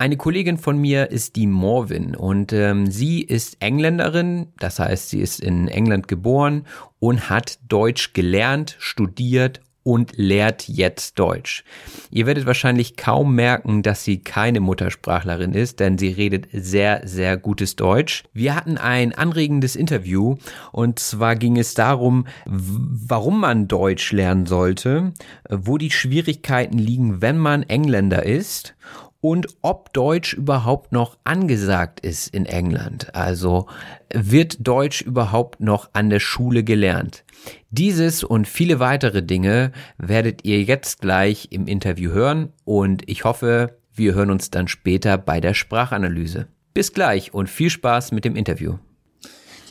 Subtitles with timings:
[0.01, 5.21] Eine Kollegin von mir ist die Morvin und ähm, sie ist Engländerin, das heißt, sie
[5.21, 6.65] ist in England geboren
[6.97, 11.63] und hat Deutsch gelernt, studiert und lehrt jetzt Deutsch.
[12.09, 17.37] Ihr werdet wahrscheinlich kaum merken, dass sie keine Muttersprachlerin ist, denn sie redet sehr, sehr
[17.37, 18.23] gutes Deutsch.
[18.33, 20.37] Wir hatten ein anregendes Interview
[20.71, 25.13] und zwar ging es darum, warum man Deutsch lernen sollte,
[25.47, 28.73] wo die Schwierigkeiten liegen, wenn man Engländer ist
[29.21, 33.15] und ob Deutsch überhaupt noch angesagt ist in England.
[33.15, 33.67] Also
[34.13, 37.23] wird Deutsch überhaupt noch an der Schule gelernt?
[37.69, 43.77] Dieses und viele weitere Dinge werdet ihr jetzt gleich im Interview hören und ich hoffe,
[43.93, 46.47] wir hören uns dann später bei der Sprachanalyse.
[46.73, 48.77] Bis gleich und viel Spaß mit dem Interview.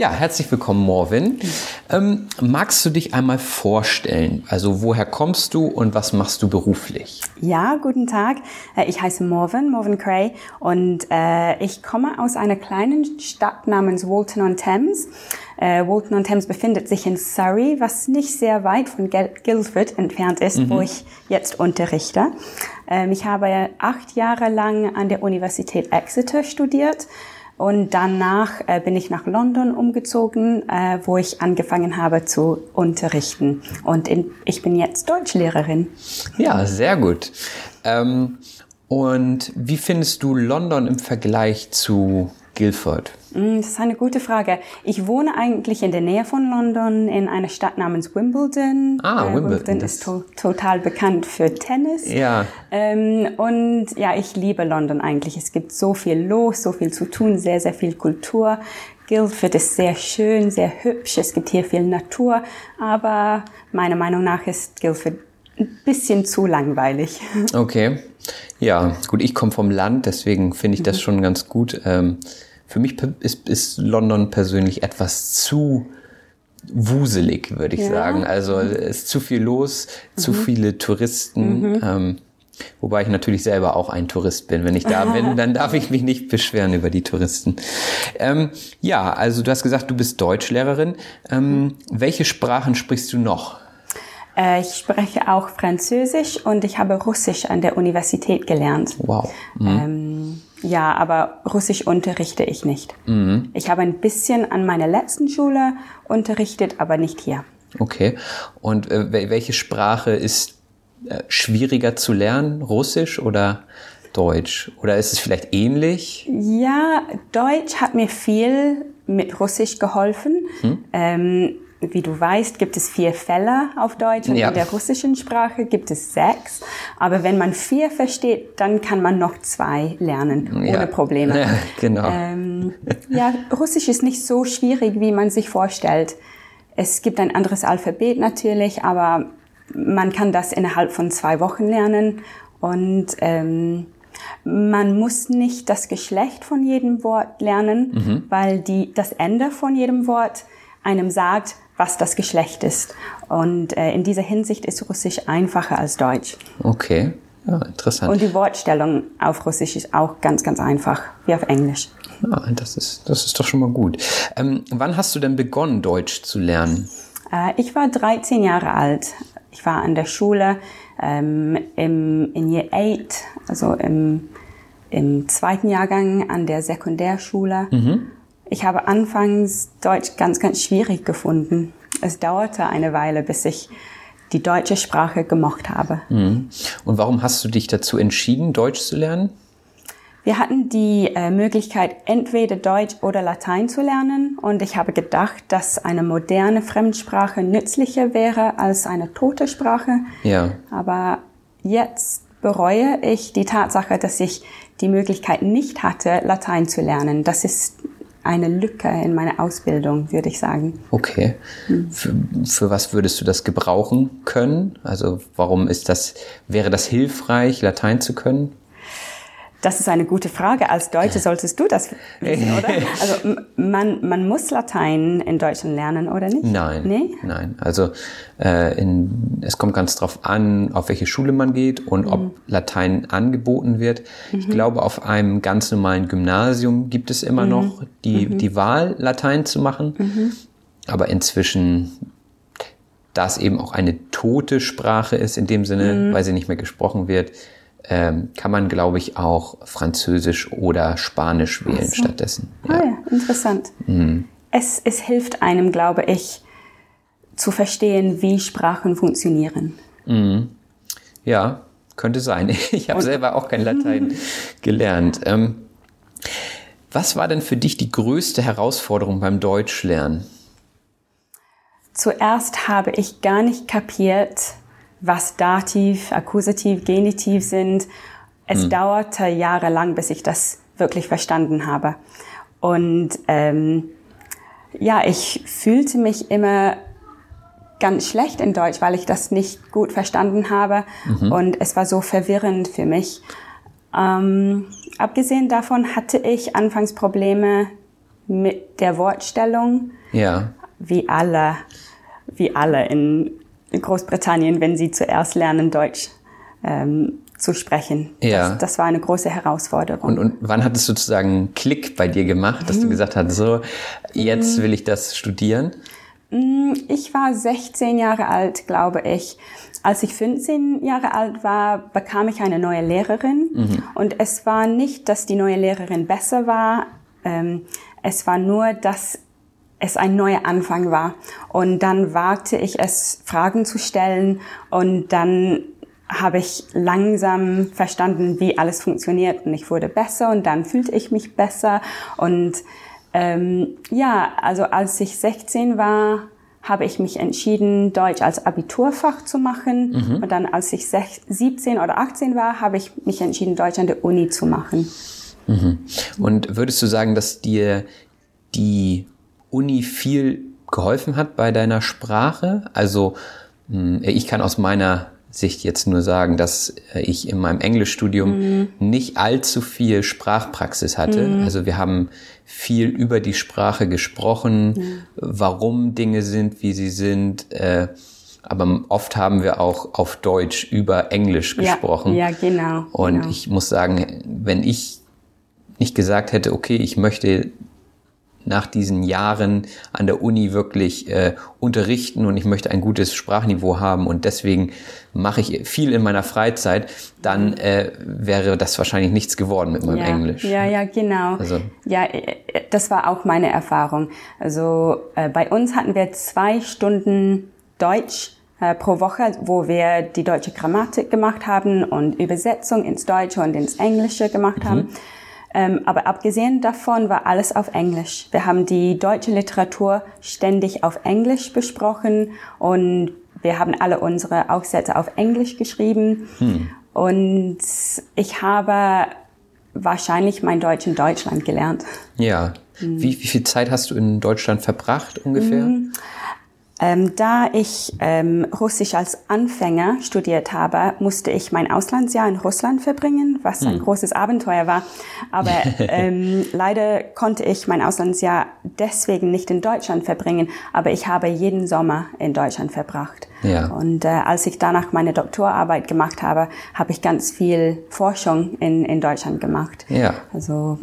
[0.01, 1.39] Ja, herzlich willkommen, Morvin.
[1.91, 4.45] Ähm, magst du dich einmal vorstellen?
[4.49, 7.21] Also, woher kommst du und was machst du beruflich?
[7.39, 8.39] Ja, guten Tag.
[8.79, 14.09] Äh, ich heiße Morvin, Morvin Cray, und äh, ich komme aus einer kleinen Stadt namens
[14.09, 15.09] Walton-on-Thames.
[15.59, 20.71] Äh, Walton-on-Thames befindet sich in Surrey, was nicht sehr weit von Guildford entfernt ist, mhm.
[20.71, 22.29] wo ich jetzt unterrichte.
[22.89, 27.07] Ähm, ich habe acht Jahre lang an der Universität Exeter studiert
[27.61, 33.61] und danach äh, bin ich nach London umgezogen, äh, wo ich angefangen habe zu unterrichten.
[33.85, 35.89] Und in, ich bin jetzt Deutschlehrerin.
[36.39, 37.31] Ja, sehr gut.
[37.85, 38.39] Ähm,
[38.89, 43.13] und wie findest du London im Vergleich zu Guildford?
[43.35, 44.59] Mm, das ist eine gute Frage.
[44.85, 49.01] Ich wohne eigentlich in der Nähe von London in einer Stadt namens Wimbledon.
[49.03, 49.51] Ah, äh, Wimbledon.
[49.51, 52.13] Wimbledon ist to total bekannt für Tennis.
[52.13, 52.47] Ja.
[52.71, 55.37] Ähm, und ja, ich liebe London eigentlich.
[55.37, 58.59] Es gibt so viel los, so viel zu tun, sehr, sehr viel Kultur.
[59.09, 61.19] Guildford ist sehr schön, sehr hübsch.
[61.19, 62.43] Es gibt hier viel Natur.
[62.81, 65.15] Aber meiner Meinung nach ist Guildford
[65.59, 67.21] ein bisschen zu langweilig.
[67.55, 67.99] Okay.
[68.59, 71.01] Ja, gut, ich komme vom Land, deswegen finde ich das mhm.
[71.01, 71.81] schon ganz gut.
[71.87, 72.19] Ähm,
[72.71, 75.87] für mich ist, ist London persönlich etwas zu
[76.73, 77.91] wuselig, würde ich ja.
[77.91, 78.23] sagen.
[78.23, 80.21] Also es ist zu viel los, mhm.
[80.21, 81.73] zu viele Touristen.
[81.73, 81.81] Mhm.
[81.83, 82.19] Ähm,
[82.83, 84.65] Wobei ich natürlich selber auch ein Tourist bin.
[84.65, 87.57] Wenn ich da bin, dann darf ich mich nicht beschweren über die Touristen.
[88.19, 88.51] Ähm,
[88.83, 90.95] ja, also du hast gesagt, du bist Deutschlehrerin.
[91.31, 93.59] Ähm, welche Sprachen sprichst du noch?
[94.37, 98.95] Äh, ich spreche auch Französisch und ich habe Russisch an der Universität gelernt.
[98.99, 99.33] Wow.
[100.63, 102.95] Ja, aber Russisch unterrichte ich nicht.
[103.07, 103.51] Mhm.
[103.55, 105.75] Ich habe ein bisschen an meiner letzten Schule
[106.09, 107.45] unterrichtet, aber nicht hier.
[107.79, 108.17] Okay.
[108.61, 110.59] Und äh, welche Sprache ist
[111.07, 112.63] äh, schwieriger zu lernen?
[112.63, 113.65] Russisch oder
[114.13, 114.73] Deutsch?
[114.83, 116.29] Oder ist es vielleicht ähnlich?
[116.31, 117.03] Ja,
[117.33, 120.47] Deutsch hat mir viel mit Russisch geholfen.
[120.61, 120.85] Hm?
[120.93, 124.49] Ähm, wie du weißt, gibt es vier Fälle auf Deutsch und ja.
[124.49, 126.61] in der russischen Sprache gibt es sechs.
[126.99, 130.87] Aber wenn man vier versteht, dann kann man noch zwei lernen, ohne ja.
[130.87, 131.31] Probleme.
[131.41, 131.49] Ja,
[131.81, 132.09] genau.
[132.11, 132.75] Ähm,
[133.09, 136.17] ja, Russisch ist nicht so schwierig, wie man sich vorstellt.
[136.77, 139.27] Es gibt ein anderes Alphabet natürlich, aber
[139.75, 142.23] man kann das innerhalb von zwei Wochen lernen
[142.61, 143.87] und ähm,
[144.45, 148.23] man muss nicht das Geschlecht von jedem Wort lernen, mhm.
[148.29, 150.45] weil die, das Ende von jedem Wort
[150.83, 152.95] einem sagt, was das Geschlecht ist.
[153.29, 156.37] Und äh, in dieser Hinsicht ist Russisch einfacher als Deutsch.
[156.63, 157.15] Okay,
[157.47, 158.13] ja, interessant.
[158.13, 161.89] Und die Wortstellung auf Russisch ist auch ganz, ganz einfach, wie auf Englisch.
[162.23, 163.97] Ja, das ist, das ist doch schon mal gut.
[164.37, 166.87] Ähm, wann hast du denn begonnen, Deutsch zu lernen?
[167.33, 169.15] Äh, ich war 13 Jahre alt.
[169.51, 170.59] Ich war an der Schule
[171.01, 173.15] ähm, im, in Year 8,
[173.49, 174.29] also im,
[174.91, 177.69] im zweiten Jahrgang an der Sekundärschule.
[177.71, 178.11] Mhm.
[178.51, 181.73] Ich habe anfangs Deutsch ganz, ganz schwierig gefunden.
[182.03, 183.71] Es dauerte eine Weile, bis ich
[184.33, 186.03] die deutsche Sprache gemocht habe.
[186.09, 186.51] Mhm.
[186.85, 189.31] Und warum hast du dich dazu entschieden, Deutsch zu lernen?
[190.25, 195.45] Wir hatten die äh, Möglichkeit, entweder Deutsch oder Latein zu lernen und ich habe gedacht,
[195.49, 200.01] dass eine moderne Fremdsprache nützlicher wäre als eine tote Sprache.
[200.23, 200.53] Ja.
[200.71, 201.19] Aber
[201.63, 204.43] jetzt bereue ich die Tatsache, dass ich
[204.81, 207.25] die Möglichkeit nicht hatte, Latein zu lernen.
[207.25, 207.79] Das ist
[208.23, 210.79] eine Lücke in meiner Ausbildung, würde ich sagen.
[210.91, 211.37] Okay.
[211.67, 211.91] Hm.
[211.91, 212.15] Für,
[212.45, 214.79] für was würdest du das gebrauchen können?
[214.83, 216.15] Also warum ist das,
[216.49, 218.53] wäre das hilfreich, Latein zu können?
[219.63, 220.71] Das ist eine gute Frage.
[220.71, 221.91] Als Deutsche solltest du das
[222.21, 222.69] wissen, oder?
[223.01, 226.45] Also man, man muss Latein in Deutschland lernen, oder nicht?
[226.45, 226.83] Nein.
[226.85, 227.15] Nee?
[227.23, 227.57] Nein.
[227.61, 227.91] Also
[228.43, 232.13] äh, in, es kommt ganz drauf an, auf welche Schule man geht und mhm.
[232.13, 234.03] ob Latein angeboten wird.
[234.33, 234.39] Mhm.
[234.39, 237.51] Ich glaube, auf einem ganz normalen Gymnasium gibt es immer mhm.
[237.51, 238.39] noch die, mhm.
[238.39, 239.95] die Wahl, Latein zu machen.
[239.99, 240.33] Mhm.
[240.87, 241.99] Aber inzwischen
[243.15, 246.13] da es eben auch eine tote Sprache ist, in dem Sinne, mhm.
[246.15, 247.33] weil sie nicht mehr gesprochen wird,
[247.85, 251.97] ähm, kann man, glaube ich, auch Französisch oder Spanisch wählen so.
[251.97, 252.53] stattdessen.
[252.69, 252.75] Ja.
[252.75, 253.71] Ah ja, interessant.
[253.87, 254.27] Mhm.
[254.51, 256.43] Es, es hilft einem, glaube ich,
[257.37, 259.79] zu verstehen, wie Sprachen funktionieren.
[260.07, 260.51] Mhm.
[261.25, 261.63] Ja,
[261.97, 262.49] könnte sein.
[262.73, 264.15] Ich habe selber auch kein Latein
[264.63, 265.21] gelernt.
[265.25, 265.57] Ähm,
[266.93, 270.25] was war denn für dich die größte Herausforderung beim Deutschlernen?
[271.93, 274.55] Zuerst habe ich gar nicht kapiert,
[275.01, 277.87] was Dativ, Akkusativ, Genitiv sind.
[278.47, 278.71] Es hm.
[278.71, 281.97] dauerte jahrelang, bis ich das wirklich verstanden habe.
[282.61, 283.85] Und ähm,
[284.79, 286.77] ja, ich fühlte mich immer
[287.81, 290.85] ganz schlecht in Deutsch, weil ich das nicht gut verstanden habe.
[291.07, 291.33] Mhm.
[291.33, 293.23] Und es war so verwirrend für mich.
[293.97, 294.67] Ähm,
[294.99, 297.67] abgesehen davon hatte ich anfangs Probleme
[298.29, 299.93] mit der Wortstellung.
[300.13, 300.51] Ja.
[300.79, 301.57] Wie alle,
[302.27, 303.40] wie alle in
[303.79, 306.11] Großbritannien, wenn sie zuerst lernen, Deutsch
[306.65, 308.11] ähm, zu sprechen.
[308.23, 308.51] Ja.
[308.51, 310.03] Das, das, war eine große Herausforderung.
[310.03, 312.91] Und, und wann hat es sozusagen einen Klick bei dir gemacht, dass du mhm.
[312.91, 313.61] gesagt hast, so,
[314.13, 314.63] jetzt mhm.
[314.63, 315.73] will ich das studieren?
[316.31, 319.39] Mm, ich war 16 Jahre alt, glaube ich.
[319.83, 323.49] Als ich 15 Jahre alt war, bekam ich eine neue Lehrerin.
[323.53, 323.83] Mhm.
[323.95, 326.87] Und es war nicht, dass die neue Lehrerin besser war.
[327.25, 327.63] Ähm,
[328.03, 329.19] es war nur, dass
[329.81, 331.15] es ein neuer Anfang war.
[331.49, 335.65] Und dann wagte ich es, Fragen zu stellen und dann
[336.09, 341.13] habe ich langsam verstanden, wie alles funktioniert und ich wurde besser und dann fühlte ich
[341.13, 341.83] mich besser
[342.17, 342.55] und
[343.13, 346.29] ähm, ja, also als ich 16 war,
[346.63, 349.93] habe ich mich entschieden, Deutsch als Abiturfach zu machen.
[349.93, 350.23] Mhm.
[350.23, 354.05] Und dann, als ich 17 oder 18 war, habe ich mich entschieden, Deutsch an der
[354.05, 354.89] Uni zu machen.
[355.47, 355.79] Mhm.
[356.19, 357.85] Und würdest du sagen, dass dir
[358.55, 359.07] die
[359.51, 362.65] Uni viel geholfen hat bei deiner Sprache?
[362.73, 363.15] Also
[363.69, 368.39] hm, ich kann aus meiner Sicht jetzt nur sagen, dass äh, ich in meinem Englischstudium
[368.39, 368.69] mhm.
[368.81, 371.27] nicht allzu viel Sprachpraxis hatte.
[371.29, 371.45] Mhm.
[371.45, 372.09] Also wir haben
[372.45, 375.03] viel über die Sprache gesprochen, mhm.
[375.15, 377.53] warum Dinge sind, wie sie sind.
[377.53, 377.89] Äh,
[378.43, 382.15] aber oft haben wir auch auf Deutsch über Englisch gesprochen.
[382.15, 382.87] Ja, ja genau.
[382.91, 383.29] Und genau.
[383.29, 385.01] ich muss sagen, wenn ich
[385.79, 387.53] nicht gesagt hätte, okay, ich möchte
[388.45, 393.81] nach diesen Jahren an der Uni wirklich äh, unterrichten und ich möchte ein gutes Sprachniveau
[393.81, 394.73] haben und deswegen
[395.13, 399.99] mache ich viel in meiner Freizeit, dann äh, wäre das wahrscheinlich nichts geworden mit meinem
[399.99, 400.45] ja, Englisch.
[400.45, 401.37] Ja, ja, genau.
[401.37, 402.37] Also- ja, äh,
[402.71, 404.09] das war auch meine Erfahrung.
[404.39, 410.25] Also äh, bei uns hatten wir zwei Stunden Deutsch äh, pro Woche, wo wir die
[410.25, 414.89] deutsche Grammatik gemacht haben und Übersetzung ins Deutsche und ins Englische gemacht haben.
[415.53, 418.29] Ähm, aber abgesehen davon war alles auf Englisch.
[418.31, 424.97] Wir haben die deutsche Literatur ständig auf Englisch besprochen und wir haben alle unsere Aufsätze
[424.97, 426.29] auf Englisch geschrieben.
[426.93, 427.59] Und
[428.15, 429.07] ich habe
[429.75, 431.85] wahrscheinlich mein Deutsch in Deutschland gelernt.
[432.17, 432.55] Ja.
[432.75, 433.01] Hm.
[433.01, 435.69] Wie, wie viel Zeit hast du in Deutschland verbracht ungefähr?
[436.81, 442.81] Ähm, da ich ähm, Russisch als Anfänger studiert habe, musste ich mein Auslandsjahr in Russland
[442.81, 444.83] verbringen, was ein großes Abenteuer war.
[445.31, 450.49] Aber ähm, leider konnte ich mein Auslandsjahr deswegen nicht in Deutschland verbringen.
[450.73, 453.29] Aber ich habe jeden Sommer in Deutschland verbracht.
[453.43, 453.67] Ja.
[453.67, 458.85] Und äh, als ich danach meine Doktorarbeit gemacht habe, habe ich ganz viel Forschung in,
[458.85, 459.85] in Deutschland gemacht.
[459.89, 460.15] Ja.
[460.33, 460.79] Also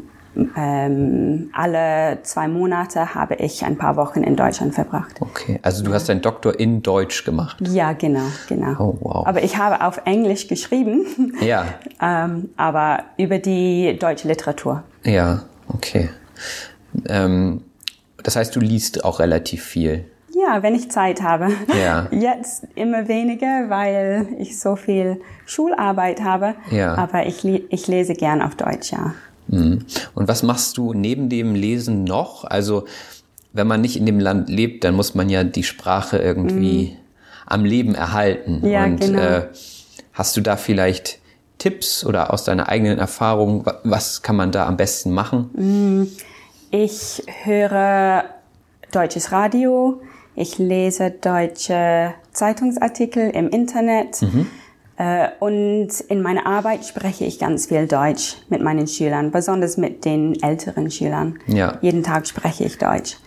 [0.55, 5.15] ähm, alle zwei Monate habe ich ein paar Wochen in Deutschland verbracht.
[5.19, 5.59] Okay.
[5.61, 7.57] Also du hast deinen Doktor in Deutsch gemacht.
[7.61, 8.75] Ja, genau, genau.
[8.79, 9.27] Oh, wow.
[9.27, 11.65] Aber ich habe auf Englisch geschrieben, Ja.
[12.01, 14.83] ähm, aber über die deutsche Literatur.
[15.03, 15.43] Ja.
[15.73, 16.09] Okay.
[17.07, 17.63] Ähm,
[18.23, 20.05] das heißt, du liest auch relativ viel.
[20.33, 21.49] Ja, wenn ich Zeit habe.
[21.79, 22.07] Ja.
[22.11, 26.53] Jetzt immer weniger, weil ich so viel Schularbeit habe.
[26.69, 26.95] Ja.
[26.95, 29.13] Aber ich, ich lese gern auf Deutsch, ja.
[29.47, 29.85] Mhm.
[30.15, 32.43] Und was machst du neben dem Lesen noch?
[32.45, 32.85] Also,
[33.53, 36.95] wenn man nicht in dem Land lebt, dann muss man ja die Sprache irgendwie
[37.45, 38.59] am Leben erhalten.
[38.61, 38.67] Mhm.
[38.69, 39.19] Ja, Und genau.
[39.21, 39.47] äh,
[40.13, 41.19] hast du da vielleicht
[41.57, 46.07] Tipps oder aus deiner eigenen Erfahrung, wa- was kann man da am besten machen?
[46.69, 48.25] Ich höre
[48.91, 50.01] deutsches Radio,
[50.35, 54.27] ich lese deutsche Zeitungsartikel im Internet äh,
[55.39, 60.41] und in meiner Arbeit spreche ich ganz viel Deutsch mit meinen Schülern, besonders mit den
[60.41, 61.37] älteren Schülern.
[61.47, 61.77] Ja.
[61.81, 63.17] Jeden Tag spreche ich Deutsch.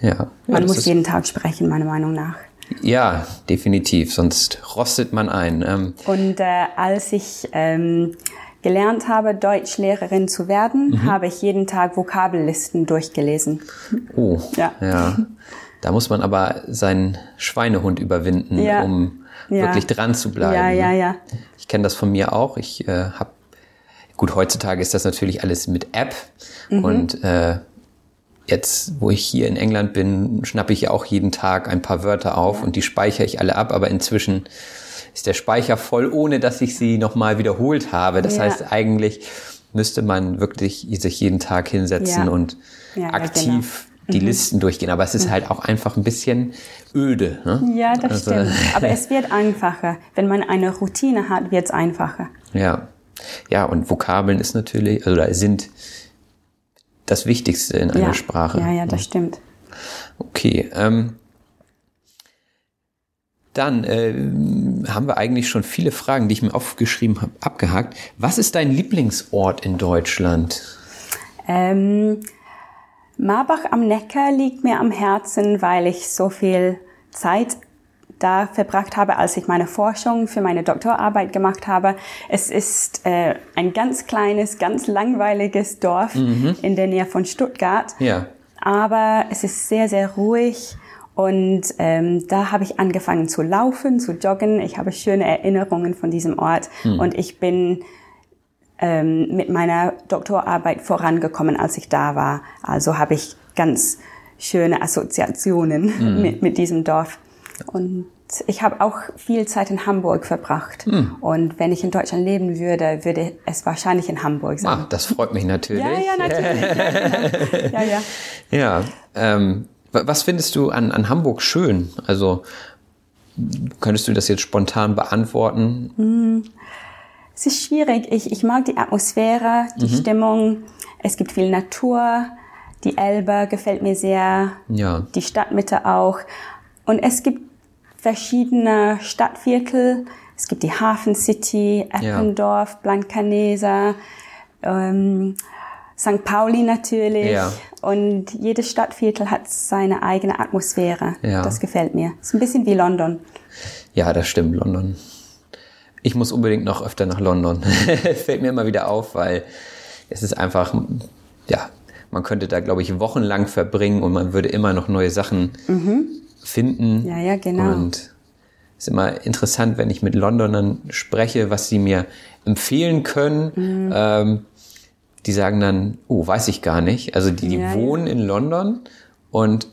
[0.00, 0.08] Ja.
[0.14, 2.36] ja Man das muss jeden Tag sprechen, meiner Meinung nach.
[2.82, 5.64] Ja, definitiv, sonst rostet man ein.
[5.66, 8.16] Ähm, Und äh, als ich ähm,
[8.62, 11.02] gelernt habe, Deutschlehrerin zu werden, Mhm.
[11.04, 13.62] habe ich jeden Tag Vokabellisten durchgelesen.
[14.16, 14.72] oh, Ja.
[14.80, 15.16] ja.
[15.80, 18.82] Da muss man aber seinen Schweinehund überwinden, Ja.
[18.82, 19.62] um Ja.
[19.66, 20.54] wirklich dran zu bleiben.
[20.54, 20.98] Ja, ja, ne?
[20.98, 21.14] ja.
[21.58, 22.56] Ich kenne das von mir auch.
[22.56, 23.30] Ich äh, habe
[24.16, 26.14] gut heutzutage ist das natürlich alles mit App
[26.70, 26.84] Mhm.
[26.84, 27.58] und äh,
[28.46, 32.02] jetzt, wo ich hier in England bin, schnappe ich ja auch jeden Tag ein paar
[32.02, 33.72] Wörter auf und die speichere ich alle ab.
[33.72, 34.44] Aber inzwischen
[35.14, 38.22] ist der Speicher voll, ohne dass ich sie nochmal wiederholt habe.
[38.22, 38.44] Das Ja.
[38.44, 39.26] heißt, eigentlich
[39.72, 42.30] müsste man wirklich sich jeden Tag hinsetzen Ja.
[42.30, 42.56] und
[42.94, 44.90] Ja, ja, aktiv die Listen durchgehen.
[44.90, 46.52] Aber es ist halt auch einfach ein bisschen
[46.94, 47.40] öde.
[47.44, 47.72] Ne?
[47.76, 48.52] Ja, das Also- stimmt.
[48.74, 49.98] Aber es wird einfacher.
[50.14, 52.28] Wenn man eine Routine hat, wird es einfacher.
[52.52, 52.88] Ja.
[53.50, 55.70] Ja, und Vokabeln ist natürlich, also da sind
[57.06, 58.14] das Wichtigste in einer ja.
[58.14, 58.60] Sprache.
[58.60, 59.40] Ja, ja, das stimmt.
[60.18, 60.70] Okay.
[60.74, 61.14] Ähm,
[63.54, 64.12] dann äh,
[64.90, 67.96] haben wir eigentlich schon viele Fragen, die ich mir aufgeschrieben habe, abgehakt.
[68.18, 70.62] Was ist dein Lieblingsort in Deutschland?
[71.48, 72.20] Ähm,
[73.18, 76.78] Marbach am Neckar liegt mir am Herzen, weil ich so viel
[77.10, 77.56] Zeit
[78.18, 81.96] da verbracht habe, als ich meine Forschung für meine Doktorarbeit gemacht habe.
[82.28, 86.14] Es ist äh, ein ganz kleines, ganz langweiliges Dorf
[86.62, 87.94] in der Nähe von Stuttgart.
[87.98, 88.26] Ja.
[88.60, 90.76] aber es ist sehr, sehr ruhig.
[91.14, 94.60] Und ähm, da habe ich angefangen zu laufen, zu joggen.
[94.60, 96.68] Ich habe schöne Erinnerungen von diesem Ort.
[96.84, 97.82] Und ich bin
[98.78, 102.42] ähm, mit meiner Doktorarbeit vorangekommen, als ich da war.
[102.62, 103.98] Also habe ich ganz
[104.38, 107.18] schöne Assoziationen mit, mit diesem Dorf.
[107.66, 108.06] Und
[108.48, 110.86] ich habe auch viel Zeit in Hamburg verbracht.
[111.20, 114.80] Und wenn ich in Deutschland leben würde, würde es wahrscheinlich in Hamburg sein.
[114.80, 115.82] Ah, das freut mich natürlich.
[115.84, 116.60] ja, ja, natürlich.
[116.60, 117.72] Ja, genau.
[117.72, 118.02] ja, ja.
[118.50, 121.90] Ja, ähm, wa- was findest du an, an Hamburg schön?
[122.06, 122.42] Also
[123.80, 126.42] könntest du das jetzt spontan beantworten?
[127.36, 128.10] Es ist schwierig.
[128.10, 130.62] Ich, ich mag die Atmosphäre, die Stimmung.
[131.02, 132.26] Es gibt viel Natur.
[132.82, 134.52] Die Elbe gefällt mir sehr.
[134.68, 135.06] Ja.
[135.14, 136.18] Die Stadtmitte auch.
[136.86, 137.42] Und es gibt
[137.98, 140.06] verschiedene Stadtviertel.
[140.34, 143.94] Es gibt die Hafen City, Eppendorf, Blankenese.
[144.62, 145.36] Ähm,
[145.98, 146.24] St.
[146.24, 147.32] Pauli natürlich.
[147.32, 147.52] Ja.
[147.82, 151.16] Und jedes Stadtviertel hat seine eigene Atmosphäre.
[151.22, 151.42] Ja.
[151.42, 152.12] Das gefällt mir.
[152.20, 153.20] Ist ein bisschen wie London.
[153.92, 154.96] Ja, das stimmt, London.
[156.06, 157.62] Ich muss unbedingt noch öfter nach London.
[158.24, 159.42] Fällt mir immer wieder auf, weil
[160.08, 160.72] es ist einfach,
[161.48, 161.68] ja,
[162.12, 165.50] man könnte da, glaube ich, wochenlang verbringen und man würde immer noch neue Sachen
[166.44, 167.02] finden.
[167.02, 167.08] Mhm.
[167.08, 167.72] Ja, ja, genau.
[167.72, 167.96] Und
[168.78, 172.06] es ist immer interessant, wenn ich mit Londonern spreche, was sie mir
[172.44, 173.50] empfehlen können.
[173.56, 173.92] Mhm.
[173.92, 174.46] Ähm,
[175.26, 177.16] die sagen dann, oh, weiß ich gar nicht.
[177.16, 177.74] Also die, die Ja, ja.
[177.74, 178.78] wohnen in London
[179.32, 179.66] und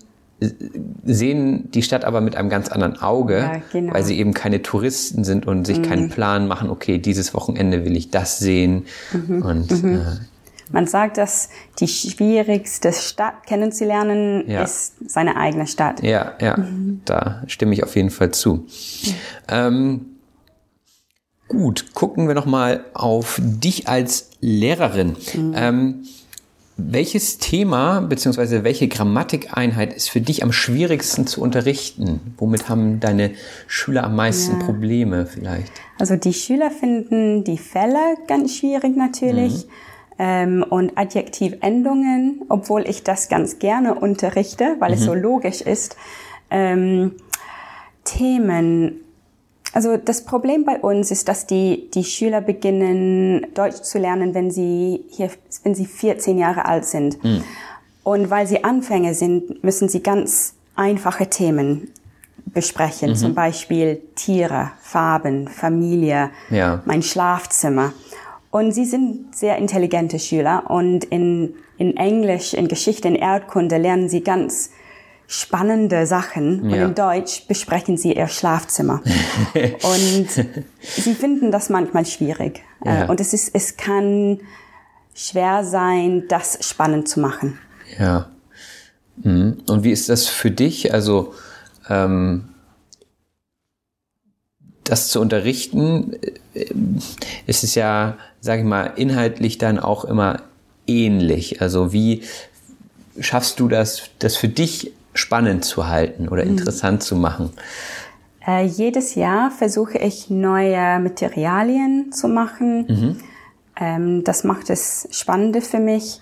[1.06, 3.90] sehen die Stadt aber mit einem ganz anderen Auge, Ja, genau.
[3.90, 3.94] Mhm.
[3.94, 7.96] weil sie eben keine Touristen sind und sich keinen Plan machen, okay, dieses Wochenende will
[7.96, 8.86] ich das sehen.
[9.12, 9.42] Mhm.
[9.42, 10.00] Und Äh,
[10.72, 14.64] Man sagt, dass die schwierigste Stadt kennenzulernen Ja.
[14.64, 16.02] ist seine eigene Stadt.
[16.02, 17.02] ja, ja, Mhm.
[17.06, 18.66] da stimme ich auf jeden Fall zu.
[19.50, 20.06] Ähm,
[21.48, 25.16] gut, gucken wir noch mal auf dich als Lehrerin.
[25.36, 25.54] Mhm.
[25.56, 26.04] Ähm,
[26.78, 28.64] welches Thema bzw.
[28.64, 32.36] welche Grammatikeinheit ist für dich am schwierigsten zu unterrichten?
[32.38, 33.32] Womit haben deine
[33.68, 35.72] Schüler am meisten Probleme vielleicht?
[36.00, 39.68] Also die Schüler finden die Fälle ganz schwierig natürlich.
[40.20, 45.98] Ähm, und Adjektivendungen, obwohl ich das ganz gerne unterrichte, weil es so logisch ist.
[46.52, 47.14] Ähm,
[48.04, 49.03] Themen.
[49.74, 54.52] Also das Problem bei uns ist, dass die, die Schüler beginnen, Deutsch zu lernen, wenn
[54.52, 55.30] sie hier,
[55.64, 57.18] wenn sie 14 Jahre alt sind.
[58.04, 61.90] Und weil sie Anfänger sind, müssen sie ganz einfache Themen
[62.46, 63.16] besprechen.
[63.16, 66.82] Zum Beispiel Tiere, Farben, Familie, Ja.
[66.86, 67.94] mein Schlafzimmer.
[68.52, 74.10] Und sie sind sehr intelligente Schüler und in, in Englisch, in Geschichte, in Erdkunde lernen
[74.10, 74.70] sie ganz
[75.28, 76.86] spannende Sachen und Ja.
[76.86, 79.02] in Deutsch besprechen sie ihr Schlafzimmer.
[79.54, 80.28] und
[80.82, 82.62] sie finden das manchmal schwierig.
[82.86, 83.06] Ja.
[83.06, 84.40] Äh, Und es ist, es kann
[85.16, 87.58] schwer sein, das spannend zu machen.
[88.00, 88.30] Ja.
[89.24, 89.58] Mhm.
[89.68, 90.94] Und wie ist das für dich?
[90.94, 91.34] Also
[91.90, 92.50] ähm,
[94.84, 96.14] das zu unterrichten,
[96.54, 96.66] äh,
[97.48, 100.42] ist es ja, sage ich mal, inhaltlich dann auch immer
[100.88, 101.62] ähnlich.
[101.62, 102.24] Also wie
[103.20, 107.52] schaffst du das, das für dich spannend zu halten oder interessant zu machen?
[108.46, 113.22] Äh, jedes Jahr versuche ich neue Materialien zu machen.
[113.80, 116.22] Ähm, das macht es spannender für mich.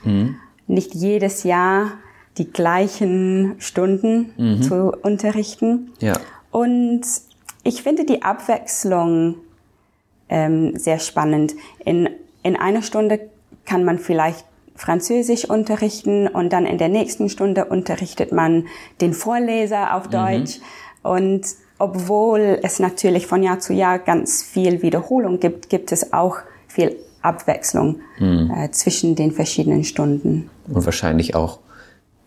[0.68, 1.94] Nicht jedes Jahr
[2.38, 5.92] die gleichen Stunden zu unterrichten.
[6.00, 6.14] Ja.
[6.52, 7.02] Und
[7.64, 9.36] ich finde die Abwechslung
[10.30, 11.54] ähm, sehr spannend.
[11.86, 12.10] In,
[12.42, 13.20] in einer Stunde
[13.66, 14.46] kann man vielleicht
[14.82, 18.66] Französisch unterrichten und dann in der nächsten Stunde unterrichtet man
[19.00, 20.60] den Vorleser auf Deutsch.
[21.04, 21.46] Und
[21.78, 26.96] obwohl es natürlich von Jahr zu Jahr ganz viel Wiederholung gibt, gibt es auch viel
[27.22, 30.50] Abwechslung äh, zwischen den verschiedenen Stunden.
[30.68, 31.60] Und wahrscheinlich auch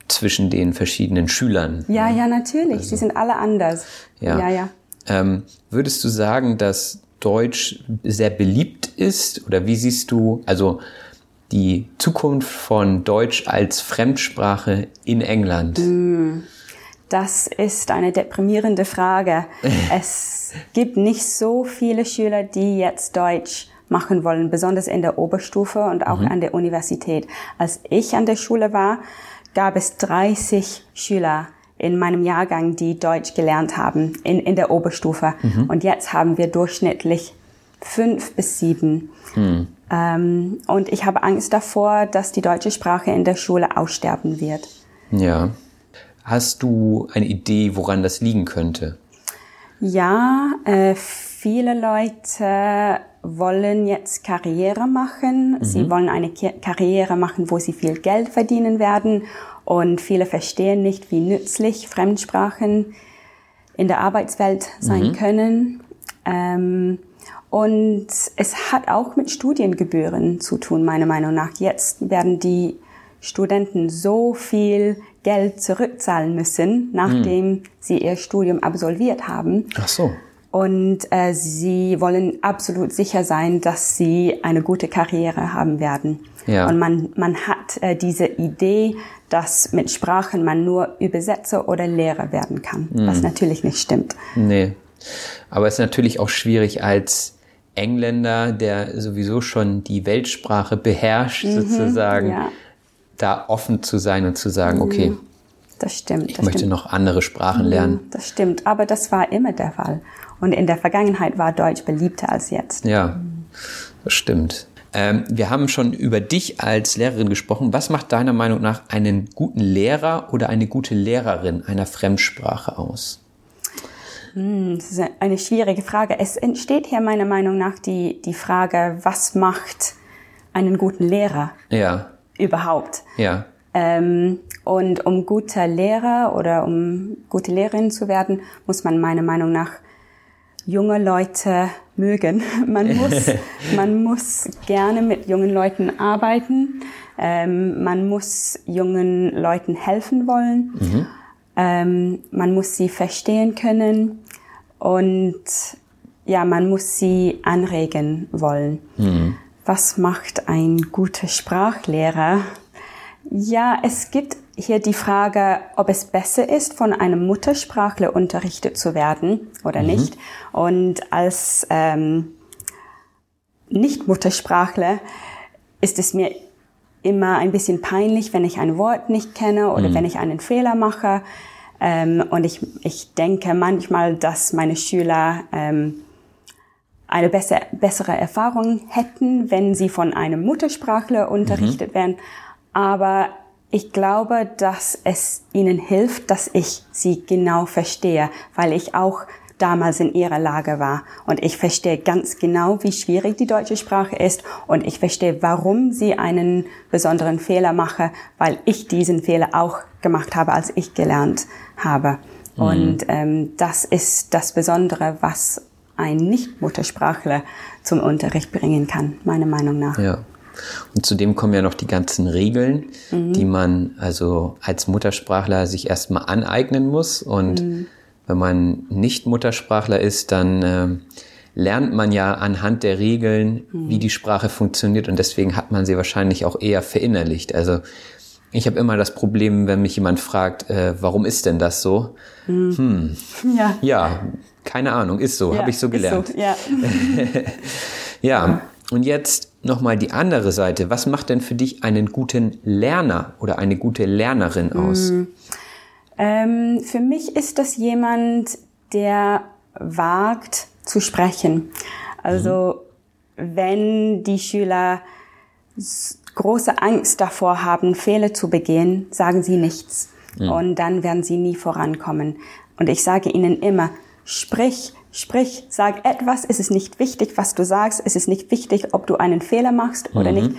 [0.06, 1.84] zwischen den verschiedenen Schülern.
[1.88, 2.88] Ja, ja, natürlich.
[2.88, 3.84] Sie sind alle anders.
[4.20, 4.38] Ja.
[4.38, 4.48] ja.
[4.48, 4.68] ja.
[5.08, 9.44] Ähm, würdest du sagen, dass Deutsch sehr beliebt ist?
[9.48, 10.78] Oder wie siehst du also
[11.52, 15.78] die Zukunft von Deutsch als Fremdsprache in England?
[17.08, 19.46] Das ist eine deprimierende Frage.
[19.92, 25.84] es gibt nicht so viele Schüler, die jetzt Deutsch machen wollen, besonders in der Oberstufe
[25.84, 27.26] und auch an der Universität.
[27.58, 28.98] Als ich an der Schule war,
[29.54, 35.34] gab es 30 Schüler in meinem Jahrgang, die Deutsch gelernt haben in, in der Oberstufe.
[35.68, 37.34] Und jetzt haben wir durchschnittlich
[37.80, 39.10] fünf bis sieben.
[39.90, 44.68] Ähm, und ich habe Angst davor, dass die deutsche Sprache in der Schule aussterben wird.
[45.10, 45.50] Ja.
[46.24, 48.98] Hast du eine Idee, woran das liegen könnte?
[49.80, 55.58] Ja, äh, viele Leute wollen jetzt Karriere machen.
[55.62, 59.24] Sie wollen eine Karriere machen, wo sie viel Geld verdienen werden.
[59.64, 62.94] Und viele verstehen nicht, wie nützlich Fremdsprachen
[63.76, 65.82] in der Arbeitswelt sein können.
[66.24, 66.98] Ähm,
[67.54, 71.50] und es hat auch mit Studiengebühren zu tun, meiner Meinung nach.
[71.60, 72.74] Jetzt werden die
[73.20, 79.66] Studenten so viel Geld zurückzahlen müssen, nachdem sie ihr Studium absolviert haben.
[79.78, 80.10] Ach so.
[80.50, 86.24] Und äh, sie wollen absolut sicher sein, dass sie eine gute Karriere haben werden.
[86.48, 86.68] Ja.
[86.68, 88.96] Und man, man hat äh, diese Idee,
[89.28, 94.16] dass mit Sprachen man nur Übersetzer oder Lehrer werden kann, was natürlich nicht stimmt.
[94.34, 94.72] Nee.
[95.50, 97.34] Aber es ist natürlich auch schwierig als
[97.74, 102.48] Engländer, der sowieso schon die Weltsprache beherrscht, sozusagen, ja.
[103.16, 105.12] da offen zu sein und zu sagen, okay,
[105.78, 106.30] Das stimmt.
[106.30, 106.70] ich das möchte stimmt.
[106.70, 108.00] noch andere Sprachen lernen.
[108.10, 110.00] Das stimmt, aber das war immer der Fall.
[110.40, 112.84] Und in der Vergangenheit war Deutsch beliebter als jetzt.
[112.84, 113.20] Ja,
[114.04, 114.66] das stimmt.
[114.92, 117.72] Ähm, wir haben schon über dich als Lehrerin gesprochen.
[117.72, 123.23] Was macht deiner Meinung nach einen guten Lehrer oder eine gute Lehrerin einer Fremdsprache aus?
[124.34, 126.18] Hm, das ist eine schwierige Frage.
[126.18, 129.94] Es entsteht hier meiner Meinung nach die, die Frage, was macht
[130.52, 133.02] einen guten Lehrer Ja, überhaupt?
[133.16, 133.46] ja.
[133.76, 139.50] Ähm, und um guter Lehrer oder um gute Lehrerin zu werden, muss man meiner Meinung
[139.50, 139.72] nach
[140.64, 142.42] junge Leute mögen.
[142.66, 143.30] Man muss,
[143.76, 146.80] man muss gerne mit jungen Leuten arbeiten.
[147.18, 151.06] Ähm, man muss jungen Leuten helfen wollen.
[151.56, 154.23] Ähm, man muss sie verstehen können
[154.78, 155.44] und
[156.26, 158.78] ja, man muss sie anregen wollen.
[159.64, 162.40] Was macht ein guter Sprachlehrer?
[163.30, 168.94] Ja, es gibt hier die Frage, ob es besser ist, von einem Muttersprachler unterrichtet zu
[168.94, 170.16] werden oder nicht.
[170.52, 172.32] Und als ähm,
[173.68, 175.00] Nicht-Muttersprachler
[175.80, 176.34] ist es mir
[177.02, 180.74] immer ein bisschen peinlich, wenn ich ein Wort nicht kenne oder wenn ich einen Fehler
[180.74, 181.22] mache.
[181.86, 185.96] Ähm, und ich, ich denke manchmal, dass meine Schüler ähm,
[187.06, 192.16] eine besser, bessere Erfahrung hätten, wenn sie von einem Muttersprachler unterrichtet werden.
[192.72, 193.28] Aber
[193.70, 199.26] ich glaube, dass es ihnen hilft, dass ich sie genau verstehe, weil ich auch
[199.58, 201.02] damals in ihrer Lage war.
[201.26, 204.42] Und ich verstehe ganz genau, wie schwierig die deutsche Sprache ist.
[204.66, 210.34] Und ich verstehe, warum sie einen besonderen Fehler mache, weil ich diesen Fehler auch gemacht
[210.34, 212.18] habe, als ich gelernt habe.
[212.56, 215.62] Und ähm, das ist das Besondere, was
[215.96, 217.42] ein Nicht-Muttersprachler
[217.82, 219.98] zum Unterricht bringen kann, meiner Meinung nach.
[219.98, 220.24] Ja.
[220.94, 226.26] Und zudem kommen ja noch die ganzen Regeln, die man also als Muttersprachler sich erstmal
[226.26, 227.22] aneignen muss.
[227.22, 227.88] Und
[228.28, 231.00] wenn man nicht Muttersprachler ist, dann ähm,
[231.56, 235.08] lernt man ja anhand der Regeln, wie die Sprache funktioniert.
[235.08, 237.54] Und deswegen hat man sie wahrscheinlich auch eher verinnerlicht.
[237.54, 237.80] Also
[238.54, 242.14] ich habe immer das Problem, wenn mich jemand fragt, äh, warum ist denn das so?
[242.46, 243.76] Ja.
[243.82, 244.20] Ja,
[244.64, 246.34] keine Ahnung, ist so, ja, habe ich so gelernt.
[246.36, 246.56] ja.
[248.22, 250.88] Ja, und jetzt nochmal die andere Seite.
[250.88, 255.12] Was macht denn für dich einen guten Lerner oder eine gute Lernerin aus?
[256.16, 258.56] Ähm, für mich ist das jemand,
[258.94, 259.42] der
[259.74, 261.68] wagt zu sprechen.
[262.22, 262.86] Also
[263.36, 265.02] wenn die Schüler
[266.34, 270.10] große Angst davor haben, Fehler zu begehen, sagen sie nichts.
[270.38, 272.36] Und dann werden sie nie vorankommen.
[272.78, 273.90] Und ich sage ihnen immer,
[274.24, 276.44] sprich, sprich, sag etwas.
[276.44, 278.02] Es ist nicht wichtig, was du sagst.
[278.04, 280.50] Es ist nicht wichtig, ob du einen Fehler machst oder nicht.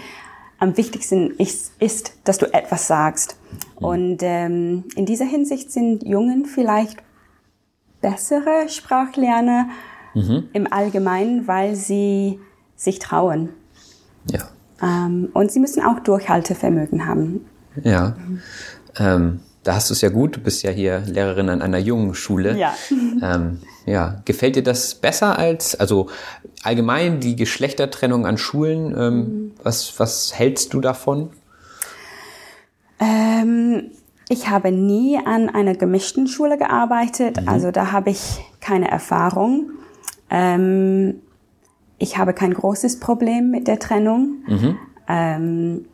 [0.60, 3.36] Am wichtigsten ist, ist dass du etwas sagst.
[3.76, 6.98] Und ähm, in dieser Hinsicht sind Jungen vielleicht
[8.00, 9.70] bessere Sprachlerner
[10.54, 12.40] im Allgemeinen, weil sie
[12.78, 13.50] sich trauen.
[14.32, 14.48] Ja,
[15.34, 17.46] und sie müssen auch Durchhaltevermögen haben.
[17.84, 18.16] ja.
[18.98, 20.38] Ähm, da hast du es ja gut.
[20.38, 22.58] Du bist ja hier Lehrerin an einer jungen Schule.
[22.58, 22.74] Ja.
[23.22, 24.22] Ähm, ja.
[24.26, 26.10] Gefällt dir das besser als, also
[26.64, 28.94] allgemein die Geschlechtertrennung an Schulen?
[28.96, 31.32] Ähm, was, was hältst du davon?
[33.00, 33.92] Ähm,
[34.30, 39.72] ich habe nie an einer gemischten Schule gearbeitet, also da habe ich keine Erfahrung.
[40.30, 41.22] Ähm,
[41.98, 44.38] ich habe kein großes Problem mit der Trennung.
[45.08, 45.86] Ähm,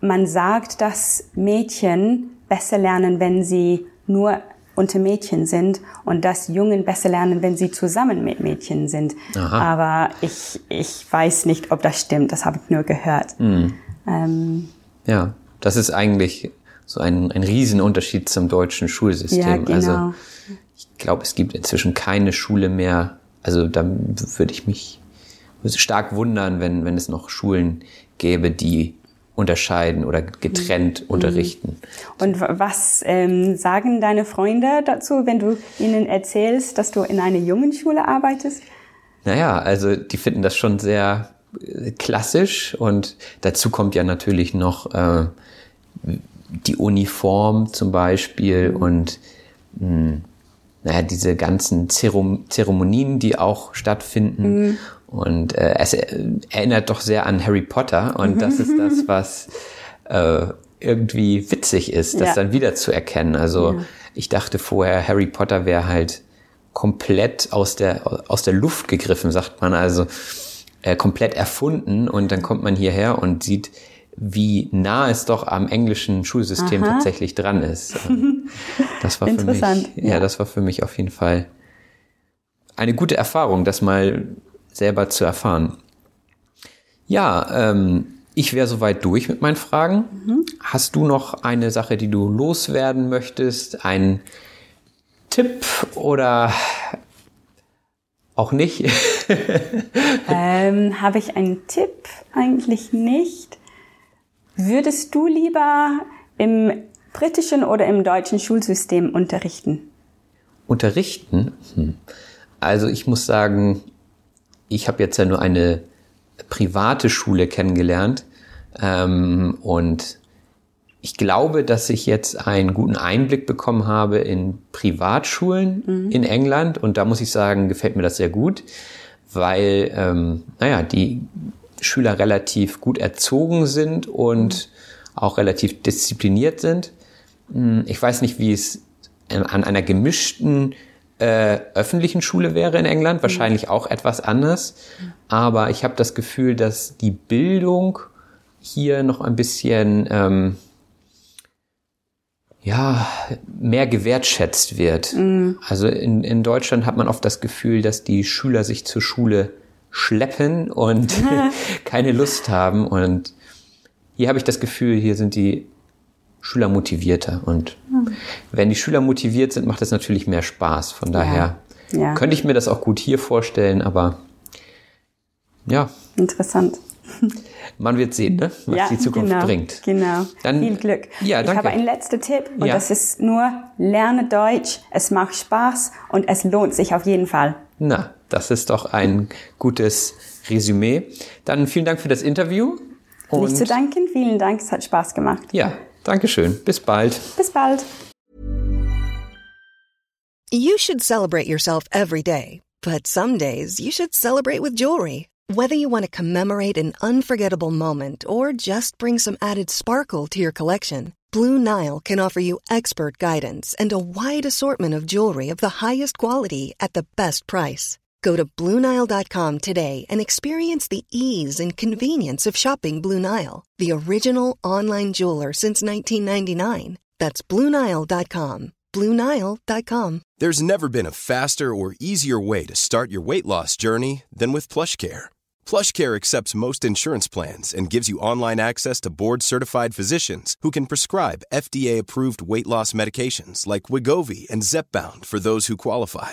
[0.00, 4.40] man sagt, dass Mädchen besser lernen, wenn sie nur
[4.74, 9.14] unter Mädchen sind und dass Jungen besser lernen, wenn sie zusammen mit Mädchen sind.
[9.34, 9.58] Aha.
[9.58, 13.36] Aber ich, ich weiß nicht, ob das stimmt, das habe ich nur gehört.
[14.06, 14.68] Ähm,
[15.06, 16.50] Ja, das ist eigentlich
[16.84, 19.40] so ein, ein Riesenunterschied zum deutschen Schulsystem.
[19.40, 19.72] Ja, genau.
[19.74, 20.14] Also
[20.76, 23.18] ich glaube, es gibt inzwischen keine Schule mehr.
[23.42, 25.00] Also da würde ich mich
[25.66, 27.82] würde stark wundern, wenn, wenn es noch Schulen
[28.18, 28.94] gäbe, die
[29.34, 31.06] unterscheiden oder getrennt Mhm.
[31.08, 31.76] unterrichten.
[32.18, 37.20] Und w- was ähm, sagen deine Freunde dazu, wenn du ihnen erzählst, dass du in
[37.20, 38.62] einer jungen Schule arbeitest?
[39.24, 44.94] Naja, also die finden das schon sehr äh, klassisch und dazu kommt ja natürlich noch
[44.94, 45.26] äh,
[46.48, 49.18] die Uniform zum Beispiel und
[49.78, 50.18] mh,
[50.84, 54.78] naja, diese ganzen Zeremonien, die auch stattfinden.
[55.16, 56.06] Und äh, es äh,
[56.50, 59.48] erinnert doch sehr an Harry Potter und das ist das, was
[60.04, 60.46] äh,
[60.78, 62.34] irgendwie witzig ist, das Ja.
[62.34, 63.34] dann wieder zu erkennen.
[63.34, 63.80] Also
[64.14, 66.22] ich dachte vorher, Harry Potter wäre halt
[66.72, 69.72] komplett aus der, aus der Luft gegriffen, sagt man.
[69.72, 70.06] Also
[70.82, 73.70] äh, komplett erfunden und dann kommt man hierher und sieht,
[74.18, 76.92] wie nah es doch am englischen Schulsystem Aha.
[76.92, 77.96] tatsächlich dran ist.
[78.08, 78.50] Und
[79.02, 80.20] Das war für mich, ja, ja.
[80.20, 81.46] das war für mich auf jeden Fall
[82.76, 84.28] eine gute Erfahrung, das mal
[84.76, 85.78] selber zu erfahren.
[87.06, 90.04] Ja, ähm, ich wäre soweit durch mit meinen Fragen.
[90.26, 90.46] Mhm.
[90.60, 93.84] Hast du noch eine Sache, die du loswerden möchtest?
[93.84, 94.20] Ein
[95.30, 96.52] Tipp oder
[98.34, 98.84] auch nicht?
[100.28, 102.08] ähm, Habe ich einen Tipp?
[102.34, 103.56] Eigentlich nicht.
[104.56, 106.00] Würdest du lieber
[106.36, 106.82] im
[107.14, 109.90] britischen oder im deutschen Schulsystem unterrichten?
[110.66, 111.52] Unterrichten?
[111.74, 111.94] Hm.
[112.60, 113.82] Also ich muss sagen,
[114.68, 115.82] ich habe jetzt ja nur eine
[116.48, 118.24] private Schule kennengelernt
[118.80, 120.18] ähm, und
[121.00, 126.10] ich glaube, dass ich jetzt einen guten Einblick bekommen habe in Privatschulen mhm.
[126.10, 128.64] in England und da muss ich sagen, gefällt mir das sehr gut,
[129.32, 131.20] weil, ähm, naja, die
[131.80, 134.68] Schüler relativ gut erzogen sind und
[135.14, 135.18] mhm.
[135.18, 136.92] auch relativ diszipliniert sind.
[137.52, 138.82] Hm, ich weiß nicht, wie es
[139.28, 140.74] an einer gemischten
[141.18, 143.70] äh, öffentlichen Schule wäre in England, wahrscheinlich mhm.
[143.70, 144.74] auch etwas anders.
[145.28, 147.98] Aber ich habe das Gefühl, dass die Bildung
[148.60, 150.56] hier noch ein bisschen ähm,
[152.62, 153.06] ja,
[153.46, 155.14] mehr gewertschätzt wird.
[155.14, 155.58] Mhm.
[155.66, 159.52] Also in, in Deutschland hat man oft das Gefühl, dass die Schüler sich zur Schule
[159.90, 161.14] schleppen und
[161.84, 162.86] keine Lust haben.
[162.86, 163.32] Und
[164.16, 165.66] hier habe ich das Gefühl, hier sind die
[166.46, 167.40] Schüler motivierter.
[167.44, 168.14] Und mhm.
[168.52, 170.92] wenn die Schüler motiviert sind, macht es natürlich mehr Spaß.
[170.92, 171.58] Von daher
[171.90, 172.00] ja.
[172.00, 172.14] Ja.
[172.14, 174.18] könnte ich mir das auch gut hier vorstellen, aber
[175.66, 175.90] ja.
[176.14, 176.78] Interessant.
[177.78, 178.52] Man wird sehen, ne?
[178.66, 179.82] was ja, die Zukunft genau, bringt.
[179.84, 180.26] Genau.
[180.44, 181.08] Dann, Viel Glück.
[181.20, 181.52] Ja, danke.
[181.52, 182.74] Ich habe einen letzten Tipp und ja.
[182.74, 187.56] das ist nur, lerne Deutsch, es macht Spaß und es lohnt sich auf jeden Fall.
[187.80, 189.28] Na, das ist doch ein
[189.58, 190.14] gutes
[190.48, 191.02] Resümee.
[191.44, 192.76] Dann vielen Dank für das Interview.
[193.32, 195.42] Nicht zu danken, vielen Dank, es hat Spaß gemacht.
[195.50, 195.72] Ja,
[196.06, 196.64] danke schön.
[196.64, 197.18] Bis bald.
[197.36, 197.84] Bis bald.
[200.52, 205.28] You should celebrate yourself every day, but some days you should celebrate with jewelry.
[205.52, 210.38] Whether you want to commemorate an unforgettable moment or just bring some added sparkle to
[210.38, 215.48] your collection, Blue Nile can offer you expert guidance and a wide assortment of jewelry
[215.50, 217.98] of the highest quality at the best price.
[218.26, 223.92] Go to BlueNile.com today and experience the ease and convenience of shopping Blue Nile, the
[223.92, 226.98] original online jeweler since 1999.
[227.20, 228.72] That's BlueNile.com.
[228.92, 230.22] BlueNile.com.
[230.38, 234.52] There's never been a faster or easier way to start your weight loss journey than
[234.52, 235.28] with PlushCare
[235.66, 240.86] PlushCare accepts most insurance plans and gives you online access to board-certified physicians who can
[240.86, 246.32] prescribe FDA-approved weight loss medications like Wigovi and Zepbound for those who qualify.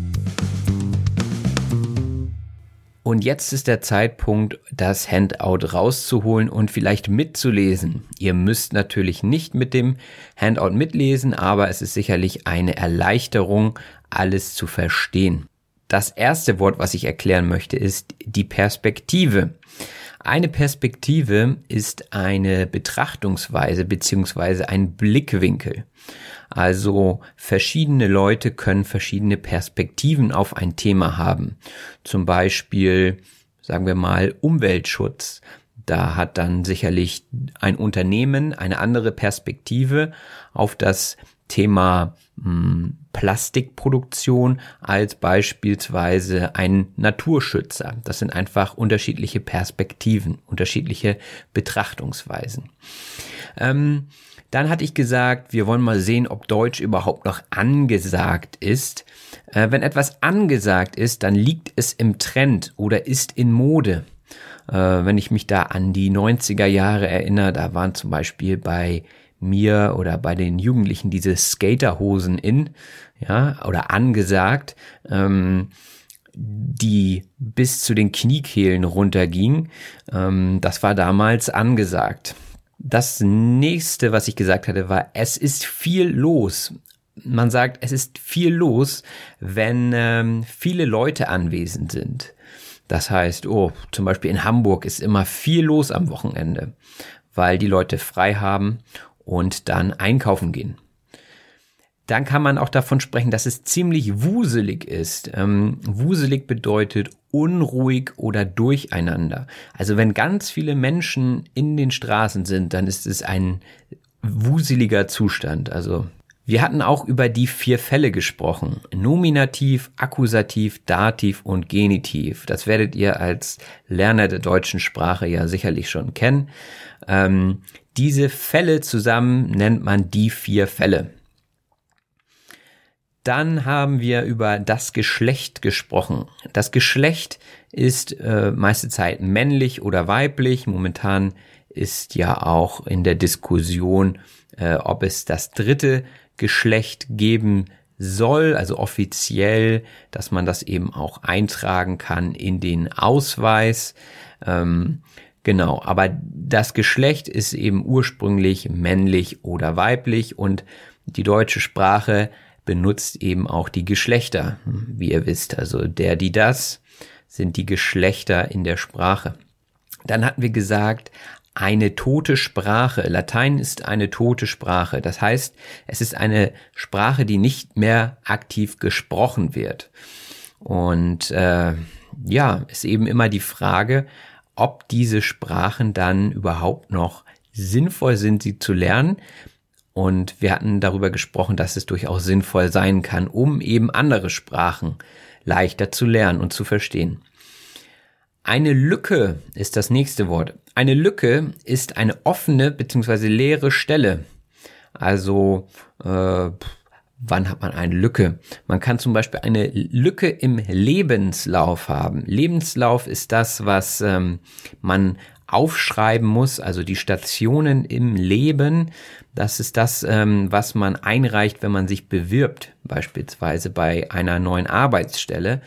[3.03, 8.03] Und jetzt ist der Zeitpunkt, das Handout rauszuholen und vielleicht mitzulesen.
[8.19, 9.97] Ihr müsst natürlich nicht mit dem
[10.37, 13.79] Handout mitlesen, aber es ist sicherlich eine Erleichterung,
[14.11, 15.47] alles zu verstehen.
[15.87, 19.55] Das erste Wort, was ich erklären möchte, ist die Perspektive.
[20.23, 25.85] Eine Perspektive ist eine Betrachtungsweise beziehungsweise ein Blickwinkel.
[26.49, 31.57] Also verschiedene Leute können verschiedene Perspektiven auf ein Thema haben.
[32.03, 33.17] Zum Beispiel,
[33.61, 35.41] sagen wir mal, Umweltschutz.
[35.85, 37.25] Da hat dann sicherlich
[37.59, 40.11] ein Unternehmen eine andere Perspektive
[40.53, 41.17] auf das
[41.51, 47.97] Thema hm, Plastikproduktion als beispielsweise ein Naturschützer.
[48.05, 51.17] Das sind einfach unterschiedliche Perspektiven, unterschiedliche
[51.53, 52.69] Betrachtungsweisen.
[53.57, 54.07] Ähm,
[54.49, 59.05] dann hatte ich gesagt, wir wollen mal sehen, ob Deutsch überhaupt noch angesagt ist.
[59.47, 64.05] Äh, wenn etwas angesagt ist, dann liegt es im Trend oder ist in Mode.
[64.69, 69.03] Äh, wenn ich mich da an die 90er Jahre erinnere, da waren zum Beispiel bei
[69.41, 72.69] mir oder bei den Jugendlichen diese Skaterhosen in,
[73.19, 74.75] ja, oder angesagt,
[75.09, 75.69] ähm,
[76.33, 79.69] die bis zu den Kniekehlen runterging.
[80.11, 82.35] Ähm, das war damals angesagt.
[82.77, 86.73] Das nächste, was ich gesagt hatte, war, es ist viel los.
[87.15, 89.03] Man sagt, es ist viel los,
[89.39, 92.33] wenn ähm, viele Leute anwesend sind.
[92.87, 96.73] Das heißt, oh, zum Beispiel in Hamburg ist immer viel los am Wochenende,
[97.35, 98.79] weil die Leute frei haben
[99.25, 100.77] und dann einkaufen gehen
[102.11, 105.31] dann kann man auch davon sprechen, dass es ziemlich wuselig ist.
[105.33, 109.47] Ähm, wuselig bedeutet unruhig oder durcheinander.
[109.77, 113.61] Also wenn ganz viele Menschen in den Straßen sind, dann ist es ein
[114.21, 115.71] wuseliger Zustand.
[115.71, 116.05] Also
[116.51, 118.81] Wir hatten auch über die vier Fälle gesprochen.
[118.93, 122.45] Nominativ, Akkusativ, Dativ und Genitiv.
[122.45, 126.49] Das werdet ihr als Lerner der deutschen Sprache ja sicherlich schon kennen.
[127.07, 127.61] Ähm,
[127.95, 131.11] diese Fälle zusammen nennt man die vier Fälle.
[133.23, 136.25] Dann haben wir über das Geschlecht gesprochen.
[136.51, 137.39] Das Geschlecht
[137.71, 140.67] ist äh, meiste Zeit männlich oder weiblich.
[140.67, 141.33] Momentan
[141.69, 144.19] ist ja auch in der Diskussion,
[144.57, 146.03] äh, ob es das dritte
[146.37, 147.65] Geschlecht geben
[147.97, 153.93] soll, also offiziell, dass man das eben auch eintragen kann in den Ausweis.
[154.43, 155.03] Ähm,
[155.43, 160.63] genau, aber das Geschlecht ist eben ursprünglich männlich oder weiblich und
[161.05, 162.31] die deutsche Sprache
[162.65, 165.57] benutzt eben auch die Geschlechter, wie ihr wisst.
[165.57, 166.81] Also der, die, das
[167.27, 169.35] sind die Geschlechter in der Sprache.
[170.05, 171.11] Dann hatten wir gesagt,
[171.53, 173.01] eine tote Sprache.
[173.01, 175.01] Latein ist eine tote Sprache.
[175.01, 175.55] Das heißt,
[175.87, 179.91] es ist eine Sprache, die nicht mehr aktiv gesprochen wird.
[180.59, 181.73] Und äh,
[182.23, 184.05] ja, ist eben immer die Frage,
[184.55, 189.17] ob diese Sprachen dann überhaupt noch sinnvoll sind, sie zu lernen.
[189.93, 194.95] Und wir hatten darüber gesprochen, dass es durchaus sinnvoll sein kann, um eben andere Sprachen
[195.43, 197.21] leichter zu lernen und zu verstehen.
[198.43, 200.53] Eine Lücke ist das nächste Wort.
[200.81, 203.27] Eine Lücke ist eine offene bzw.
[203.27, 204.25] leere Stelle.
[204.93, 205.67] Also
[206.03, 206.49] äh,
[207.19, 208.39] wann hat man eine Lücke?
[208.65, 212.23] Man kann zum Beispiel eine Lücke im Lebenslauf haben.
[212.25, 214.39] Lebenslauf ist das, was ähm,
[214.81, 218.89] man aufschreiben muss, also die Stationen im Leben.
[219.35, 224.65] Das ist das, ähm, was man einreicht, wenn man sich bewirbt, beispielsweise bei einer neuen
[224.65, 225.61] Arbeitsstelle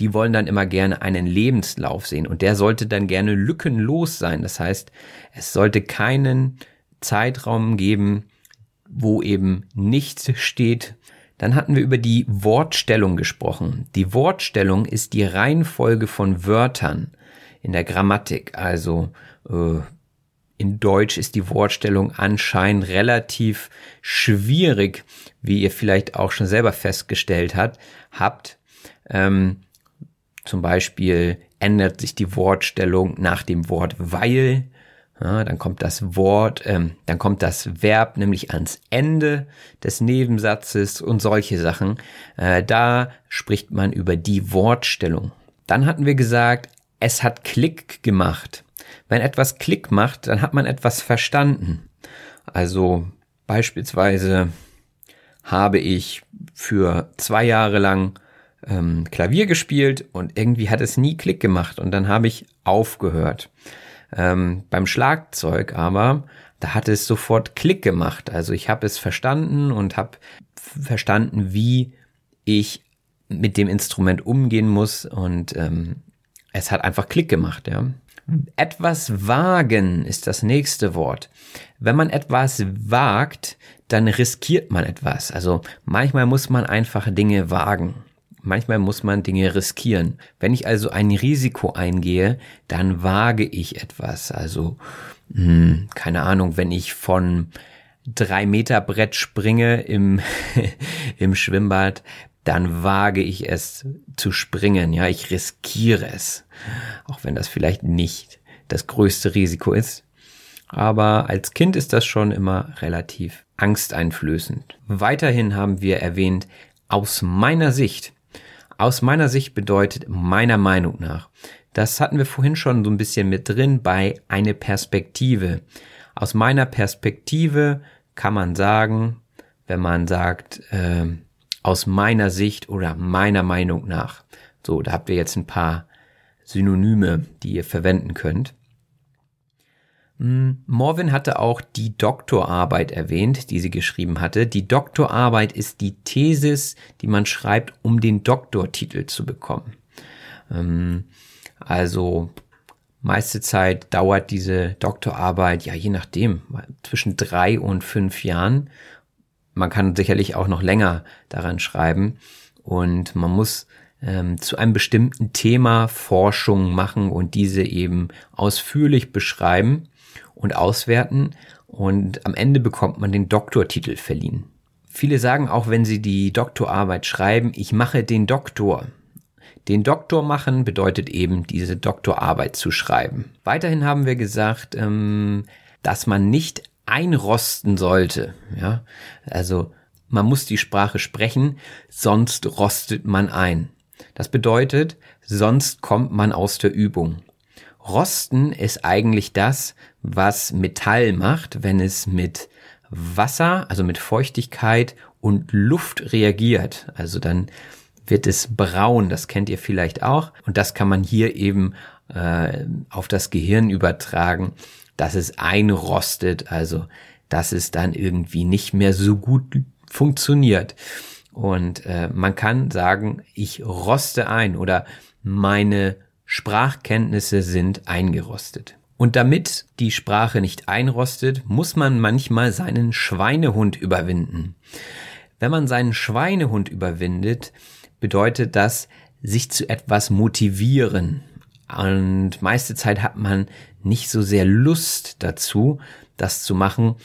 [0.00, 4.42] die wollen dann immer gerne einen Lebenslauf sehen und der sollte dann gerne lückenlos sein.
[4.42, 4.90] Das heißt,
[5.32, 6.58] es sollte keinen
[7.00, 8.24] Zeitraum geben,
[8.88, 10.96] wo eben nichts steht.
[11.38, 13.86] Dann hatten wir über die Wortstellung gesprochen.
[13.94, 17.12] Die Wortstellung ist die Reihenfolge von Wörtern
[17.62, 18.56] in der Grammatik.
[18.56, 19.10] Also
[19.48, 19.80] äh,
[20.56, 23.70] in Deutsch ist die Wortstellung anscheinend relativ
[24.02, 25.04] schwierig,
[25.40, 27.78] wie ihr vielleicht auch schon selber festgestellt hat,
[28.12, 28.58] habt.
[29.08, 29.62] Ähm,
[30.50, 34.64] zum Beispiel ändert sich die Wortstellung nach dem Wort weil.
[35.22, 39.46] Ja, dann kommt das Wort, ähm, dann kommt das Verb nämlich ans Ende
[39.84, 41.98] des Nebensatzes und solche Sachen.
[42.36, 45.30] Äh, da spricht man über die Wortstellung.
[45.68, 48.64] Dann hatten wir gesagt, es hat Klick gemacht.
[49.08, 51.88] Wenn etwas Klick macht, dann hat man etwas verstanden.
[52.46, 53.06] Also
[53.46, 54.48] beispielsweise
[55.44, 56.22] habe ich
[56.54, 58.18] für zwei Jahre lang
[58.70, 63.50] ähm, Klavier gespielt und irgendwie hat es nie Klick gemacht und dann habe ich aufgehört.
[64.16, 66.24] Ähm, beim Schlagzeug aber,
[66.60, 68.30] da hat es sofort Klick gemacht.
[68.30, 70.18] Also ich habe es verstanden und habe
[70.54, 71.92] verstanden, wie
[72.44, 72.82] ich
[73.28, 75.96] mit dem Instrument umgehen muss und ähm,
[76.52, 77.86] es hat einfach Klick gemacht, ja.
[78.54, 81.30] Etwas wagen ist das nächste Wort.
[81.80, 83.56] Wenn man etwas wagt,
[83.88, 85.32] dann riskiert man etwas.
[85.32, 87.94] Also manchmal muss man einfach Dinge wagen.
[88.42, 90.18] Manchmal muss man Dinge riskieren.
[90.38, 94.32] Wenn ich also ein Risiko eingehe, dann wage ich etwas.
[94.32, 94.78] Also,
[95.28, 97.48] mh, hm, keine Ahnung, wenn ich von
[98.06, 100.20] drei Meter Brett springe im,
[101.18, 102.02] im Schwimmbad,
[102.44, 104.92] dann wage ich es zu springen.
[104.92, 106.44] Ja, ich riskiere es.
[107.04, 110.04] Auch wenn das vielleicht nicht das größte Risiko ist.
[110.68, 114.78] Aber als Kind ist das schon immer relativ angsteinflößend.
[114.86, 116.46] Weiterhin haben wir erwähnt,
[116.88, 118.12] aus meiner Sicht
[118.80, 121.28] aus meiner Sicht bedeutet meiner Meinung nach.
[121.72, 125.60] Das hatten wir vorhin schon so ein bisschen mit drin bei eine Perspektive.
[126.14, 127.82] Aus meiner Perspektive
[128.14, 129.20] kann man sagen,
[129.66, 131.06] wenn man sagt, äh,
[131.62, 134.24] aus meiner Sicht oder meiner Meinung nach.
[134.66, 135.86] So, da habt ihr jetzt ein paar
[136.44, 138.54] Synonyme, die ihr verwenden könnt.
[140.20, 144.46] Hm, Morvin hatte auch die Doktorarbeit erwähnt, die sie geschrieben hatte.
[144.46, 149.72] Die Doktorarbeit ist die Thesis, die man schreibt, um den Doktortitel zu bekommen.
[150.50, 151.04] Ähm,
[151.58, 152.28] also
[153.00, 156.42] meiste Zeit dauert diese Doktorarbeit, ja je nachdem,
[156.82, 158.68] zwischen drei und fünf Jahren.
[159.54, 162.18] Man kann sicherlich auch noch länger daran schreiben
[162.62, 163.66] und man muss
[164.02, 169.88] ähm, zu einem bestimmten Thema Forschung machen und diese eben ausführlich beschreiben
[170.40, 171.30] und auswerten
[171.66, 174.44] und am Ende bekommt man den Doktortitel verliehen.
[174.88, 178.86] Viele sagen auch, wenn sie die Doktorarbeit schreiben, ich mache den Doktor.
[179.68, 183.30] Den Doktor machen bedeutet eben, diese Doktorarbeit zu schreiben.
[183.44, 185.44] Weiterhin haben wir gesagt, ähm,
[185.82, 188.34] dass man nicht einrosten sollte.
[188.58, 188.82] Ja,
[189.26, 189.72] also
[190.08, 193.68] man muss die Sprache sprechen, sonst rostet man ein.
[194.14, 197.18] Das bedeutet, sonst kommt man aus der Übung.
[197.86, 202.48] Rosten ist eigentlich das, was Metall macht, wenn es mit
[202.90, 206.86] Wasser, also mit Feuchtigkeit und Luft reagiert.
[206.94, 207.46] Also dann
[208.06, 210.32] wird es braun, das kennt ihr vielleicht auch.
[210.46, 211.74] Und das kann man hier eben
[212.08, 214.52] äh, auf das Gehirn übertragen,
[214.96, 216.86] dass es einrostet, also
[217.28, 219.44] dass es dann irgendwie nicht mehr so gut
[219.88, 220.74] funktioniert.
[221.32, 224.84] Und äh, man kann sagen, ich roste ein oder
[225.22, 228.76] meine Sprachkenntnisse sind eingerostet.
[229.00, 234.56] Und damit die Sprache nicht einrostet, muss man manchmal seinen Schweinehund überwinden.
[235.38, 237.54] Wenn man seinen Schweinehund überwindet,
[237.98, 238.88] bedeutet das,
[239.22, 241.22] sich zu etwas motivieren.
[241.74, 243.46] Und meiste Zeit hat man
[243.82, 245.80] nicht so sehr Lust dazu,
[246.18, 246.96] das zu machen.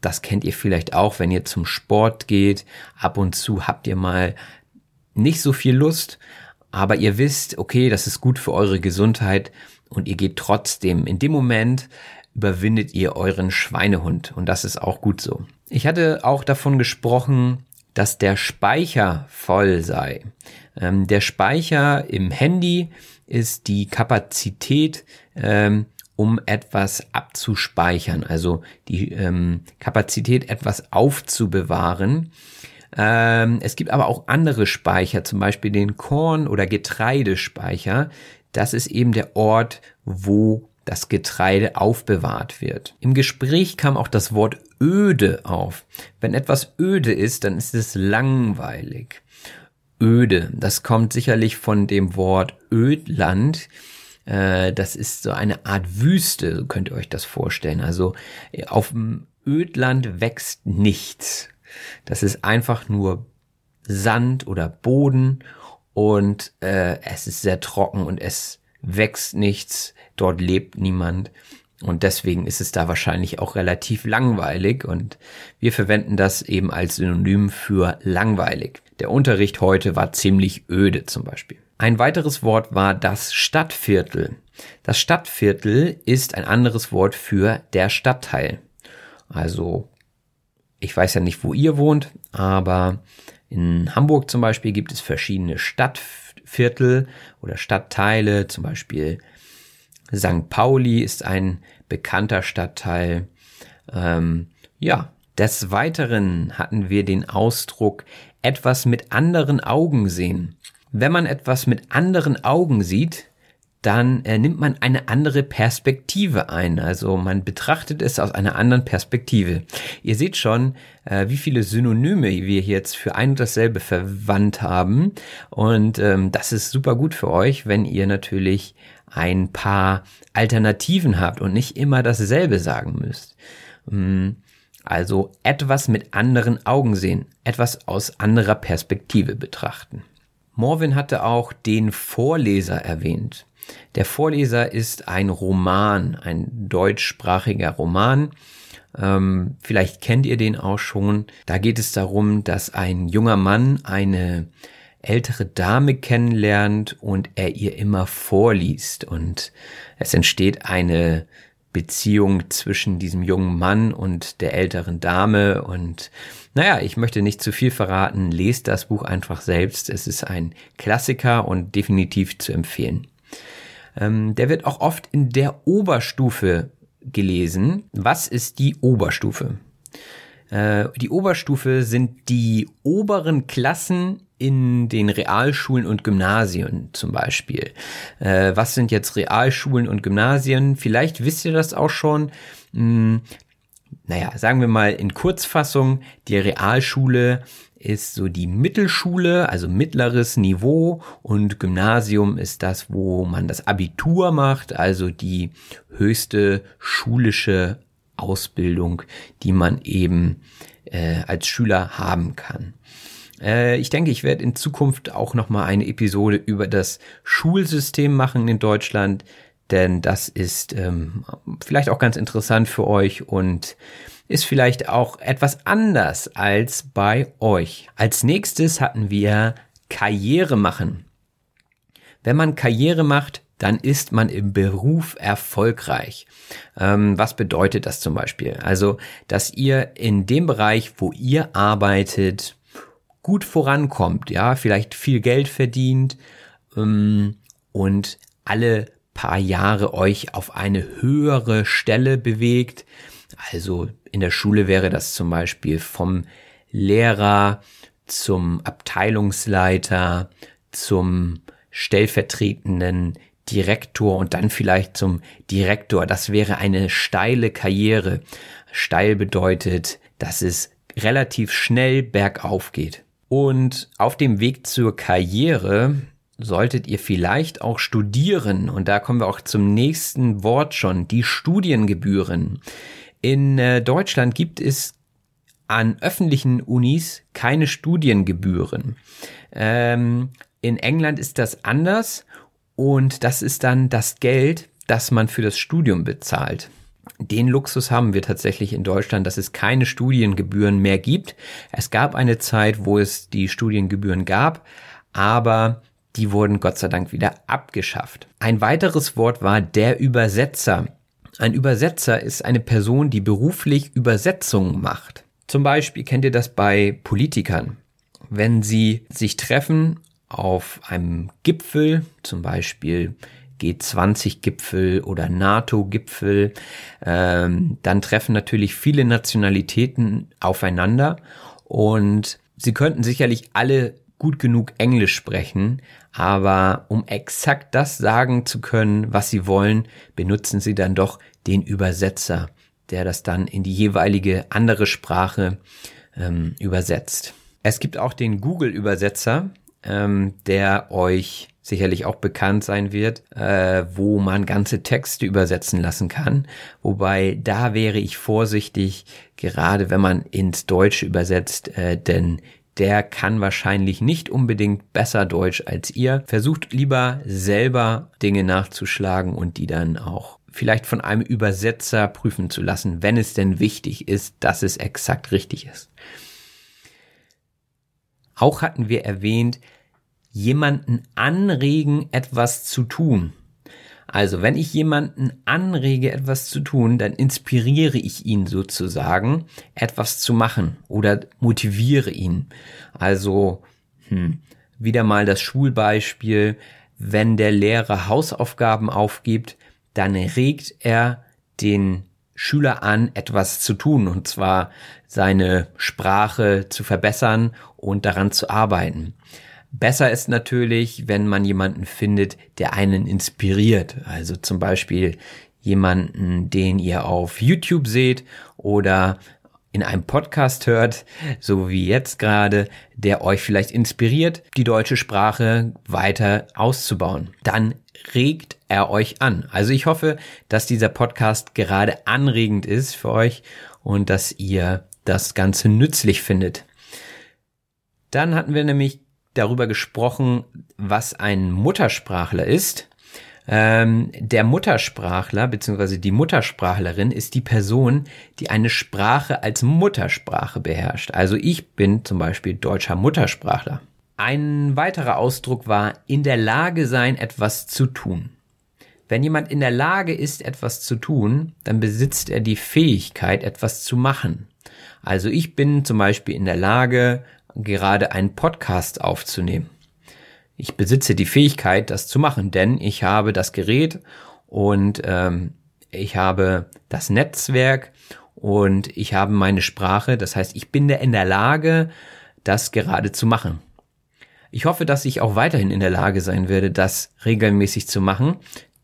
[0.00, 2.64] Das kennt ihr vielleicht auch, wenn ihr zum Sport geht.
[2.98, 4.34] Ab und zu habt ihr mal
[5.14, 6.18] nicht so viel Lust,
[6.72, 9.52] aber ihr wisst, okay, das ist gut für eure Gesundheit
[9.96, 11.06] und ihr geht trotzdem.
[11.06, 11.88] In dem Moment
[12.34, 15.44] überwindet ihr euren Schweinehund und das ist auch gut so.
[15.68, 17.58] Ich hatte auch davon gesprochen,
[17.94, 20.22] dass der Speicher voll sei.
[20.76, 22.90] Ähm, der Speicher im Handy
[23.26, 25.04] ist die Kapazität,
[25.36, 25.86] ähm,
[26.16, 32.30] um etwas abzuspeichern, also die ähm, Kapazität, etwas aufzubewahren.
[32.96, 38.10] Ähm, es gibt aber auch andere Speicher, zum Beispiel den Korn- oder Getreidespeicher.
[38.54, 42.94] Das ist eben der Ort, wo das Getreide aufbewahrt wird.
[43.00, 45.84] Im Gespräch kam auch das Wort öde auf.
[46.20, 49.22] Wenn etwas öde ist, dann ist es langweilig.
[50.00, 53.68] Öde, das kommt sicherlich von dem Wort Ödland.
[54.24, 57.80] Äh, das ist so eine Art Wüste, könnt ihr euch das vorstellen.
[57.80, 58.14] Also
[58.68, 61.48] auf dem Ödland wächst nichts.
[62.04, 63.26] Das ist einfach nur
[63.86, 65.40] Sand oder Boden
[65.94, 71.30] und äh, es ist sehr trocken und es wächst nichts, dort lebt niemand.
[71.82, 75.18] Und deswegen ist es da wahrscheinlich auch relativ langweilig und
[75.58, 78.82] wir verwenden das eben als Synonym für langweilig.
[79.00, 81.58] Der Unterricht heute war ziemlich öde zum Beispiel.
[81.78, 84.36] Ein weiteres Wort war das Stadtviertel.
[84.82, 88.60] Das Stadtviertel ist ein anderes Wort für der Stadtteil.
[89.28, 89.88] Also,
[90.78, 93.02] ich weiß ja nicht, wo ihr wohnt, aber
[93.54, 97.06] in Hamburg zum Beispiel gibt es verschiedene Stadtviertel
[97.40, 99.18] oder Stadtteile, zum Beispiel
[100.14, 100.48] St.
[100.50, 103.28] Pauli ist ein bekannter Stadtteil.
[103.92, 104.48] Ähm,
[104.80, 108.04] ja, des Weiteren hatten wir den Ausdruck
[108.42, 110.56] etwas mit anderen Augen sehen.
[110.90, 113.26] Wenn man etwas mit anderen Augen sieht,
[113.84, 116.78] dann äh, nimmt man eine andere Perspektive ein.
[116.78, 119.62] Also man betrachtet es aus einer anderen Perspektive.
[120.02, 120.74] Ihr seht schon,
[121.04, 125.12] äh, wie viele Synonyme wir jetzt für ein und dasselbe verwandt haben.
[125.50, 128.74] Und ähm, das ist super gut für euch, wenn ihr natürlich
[129.06, 133.36] ein paar Alternativen habt und nicht immer dasselbe sagen müsst.
[133.86, 134.30] Mm,
[134.82, 140.02] also etwas mit anderen Augen sehen, etwas aus anderer Perspektive betrachten.
[140.54, 143.46] Morvin hatte auch den Vorleser erwähnt.
[143.94, 148.30] Der Vorleser ist ein Roman, ein deutschsprachiger Roman.
[148.96, 151.26] Ähm, vielleicht kennt ihr den auch schon.
[151.46, 154.46] Da geht es darum, dass ein junger Mann eine
[155.02, 159.52] ältere Dame kennenlernt und er ihr immer vorliest und
[159.98, 161.26] es entsteht eine
[161.72, 166.10] Beziehung zwischen diesem jungen Mann und der älteren Dame und
[166.54, 169.90] naja, ich möchte nicht zu viel verraten, lest das Buch einfach selbst.
[169.90, 173.08] Es ist ein Klassiker und definitiv zu empfehlen.
[173.96, 176.70] Ähm, der wird auch oft in der Oberstufe
[177.00, 177.84] gelesen.
[177.92, 179.56] Was ist die Oberstufe?
[180.50, 187.72] Äh, die Oberstufe sind die oberen Klassen in den Realschulen und Gymnasien zum Beispiel.
[188.18, 190.76] Äh, was sind jetzt Realschulen und Gymnasien?
[190.76, 192.30] Vielleicht wisst ihr das auch schon.
[192.72, 193.22] Hm,
[194.06, 197.42] naja, sagen wir mal in Kurzfassung, die Realschule
[197.84, 204.32] ist so die Mittelschule, also mittleres Niveau und Gymnasium ist das, wo man das Abitur
[204.32, 205.50] macht, also die
[205.96, 207.78] höchste schulische
[208.16, 209.02] Ausbildung,
[209.42, 210.40] die man eben
[210.86, 212.74] äh, als Schüler haben kann.
[213.40, 218.14] Äh, ich denke, ich werde in Zukunft auch noch mal eine Episode über das Schulsystem
[218.14, 219.24] machen in Deutschland,
[219.70, 221.24] denn das ist ähm,
[221.64, 223.76] vielleicht auch ganz interessant für euch und
[224.28, 227.88] ist vielleicht auch etwas anders als bei euch.
[227.96, 229.54] Als nächstes hatten wir
[229.88, 231.04] Karriere machen.
[232.22, 236.26] Wenn man Karriere macht, dann ist man im Beruf erfolgreich.
[236.78, 238.54] Ähm, was bedeutet das zum Beispiel?
[238.62, 238.98] Also,
[239.28, 242.56] dass ihr in dem Bereich, wo ihr arbeitet,
[243.22, 246.18] gut vorankommt, ja, vielleicht viel Geld verdient
[246.76, 247.36] ähm,
[247.72, 252.84] und alle paar Jahre euch auf eine höhere Stelle bewegt.
[253.50, 256.24] Also in der Schule wäre das zum Beispiel vom
[256.70, 257.60] Lehrer
[258.06, 260.30] zum Abteilungsleiter,
[260.70, 263.14] zum stellvertretenden
[263.50, 265.20] Direktor und dann vielleicht zum
[265.50, 266.06] Direktor.
[266.06, 268.20] Das wäre eine steile Karriere.
[268.72, 273.04] Steil bedeutet, dass es relativ schnell bergauf geht.
[273.28, 275.96] Und auf dem Weg zur Karriere
[276.38, 278.68] solltet ihr vielleicht auch studieren.
[278.68, 282.60] Und da kommen wir auch zum nächsten Wort schon, die Studiengebühren.
[283.24, 284.92] In äh, Deutschland gibt es
[285.66, 288.96] an öffentlichen Unis keine Studiengebühren.
[289.50, 290.28] Ähm,
[290.60, 292.26] in England ist das anders
[292.76, 296.68] und das ist dann das Geld, das man für das Studium bezahlt.
[297.18, 301.34] Den Luxus haben wir tatsächlich in Deutschland, dass es keine Studiengebühren mehr gibt.
[301.72, 304.66] Es gab eine Zeit, wo es die Studiengebühren gab,
[305.14, 305.80] aber
[306.16, 308.26] die wurden Gott sei Dank wieder abgeschafft.
[308.38, 310.88] Ein weiteres Wort war der Übersetzer.
[311.38, 315.24] Ein Übersetzer ist eine Person, die beruflich Übersetzungen macht.
[315.46, 317.76] Zum Beispiel kennt ihr das bei Politikern.
[318.30, 323.14] Wenn sie sich treffen auf einem Gipfel, zum Beispiel
[323.60, 326.52] G20-Gipfel oder NATO-Gipfel,
[327.04, 331.16] ähm, dann treffen natürlich viele Nationalitäten aufeinander
[331.64, 338.62] und sie könnten sicherlich alle gut genug Englisch sprechen, aber um exakt das sagen zu
[338.62, 342.48] können, was sie wollen, benutzen sie dann doch den Übersetzer,
[342.88, 345.58] der das dann in die jeweilige andere Sprache
[346.16, 347.34] ähm, übersetzt.
[347.62, 349.50] Es gibt auch den Google-Übersetzer,
[349.82, 356.08] ähm, der euch sicherlich auch bekannt sein wird, äh, wo man ganze Texte übersetzen lassen
[356.08, 356.48] kann.
[356.80, 359.04] Wobei da wäre ich vorsichtig,
[359.36, 362.40] gerade wenn man ins Deutsche übersetzt, äh, denn
[362.78, 366.24] der kann wahrscheinlich nicht unbedingt besser Deutsch als ihr.
[366.26, 372.62] Versucht lieber selber Dinge nachzuschlagen und die dann auch vielleicht von einem Übersetzer prüfen zu
[372.62, 375.90] lassen, wenn es denn wichtig ist, dass es exakt richtig ist.
[378.36, 379.60] Auch hatten wir erwähnt,
[380.30, 383.32] jemanden anregen, etwas zu tun.
[384.06, 390.34] Also, wenn ich jemanden anrege, etwas zu tun, dann inspiriere ich ihn sozusagen, etwas zu
[390.34, 392.46] machen oder motiviere ihn.
[392.92, 393.62] Also,
[394.08, 394.40] hm,
[394.78, 396.56] wieder mal das Schulbeispiel.
[396.98, 399.56] Wenn der Lehrer Hausaufgaben aufgibt,
[399.94, 401.24] dann regt er
[401.60, 404.70] den Schüler an, etwas zu tun, und zwar
[405.06, 409.14] seine Sprache zu verbessern und daran zu arbeiten.
[409.76, 413.96] Besser ist natürlich, wenn man jemanden findet, der einen inspiriert.
[414.04, 415.18] Also zum Beispiel
[415.62, 418.22] jemanden, den ihr auf YouTube seht
[418.56, 419.18] oder
[419.72, 421.04] in einem Podcast hört,
[421.40, 427.30] so wie jetzt gerade, der euch vielleicht inspiriert, die deutsche Sprache weiter auszubauen.
[427.42, 427.74] Dann
[428.14, 429.48] regt er euch an.
[429.50, 430.18] Also ich hoffe,
[430.48, 433.42] dass dieser Podcast gerade anregend ist für euch
[433.82, 436.64] und dass ihr das Ganze nützlich findet.
[438.12, 439.03] Dann hatten wir nämlich
[439.34, 440.44] darüber gesprochen,
[440.76, 442.88] was ein Muttersprachler ist.
[443.46, 445.98] Ähm, der Muttersprachler bzw.
[445.98, 448.04] die Muttersprachlerin ist die Person,
[448.38, 451.10] die eine Sprache als Muttersprache beherrscht.
[451.12, 453.82] Also ich bin zum Beispiel deutscher Muttersprachler.
[454.16, 458.30] Ein weiterer Ausdruck war in der Lage sein, etwas zu tun.
[459.08, 463.84] Wenn jemand in der Lage ist, etwas zu tun, dann besitzt er die Fähigkeit, etwas
[463.84, 464.48] zu machen.
[465.02, 467.24] Also ich bin zum Beispiel in der Lage,
[467.54, 469.70] gerade einen Podcast aufzunehmen.
[470.56, 474.00] Ich besitze die Fähigkeit, das zu machen, denn ich habe das Gerät
[474.46, 475.54] und ähm,
[475.90, 477.92] ich habe das Netzwerk
[478.34, 480.16] und ich habe meine Sprache.
[480.16, 481.90] Das heißt, ich bin in der Lage,
[482.44, 483.60] das gerade zu machen.
[484.50, 488.36] Ich hoffe, dass ich auch weiterhin in der Lage sein werde, das regelmäßig zu machen,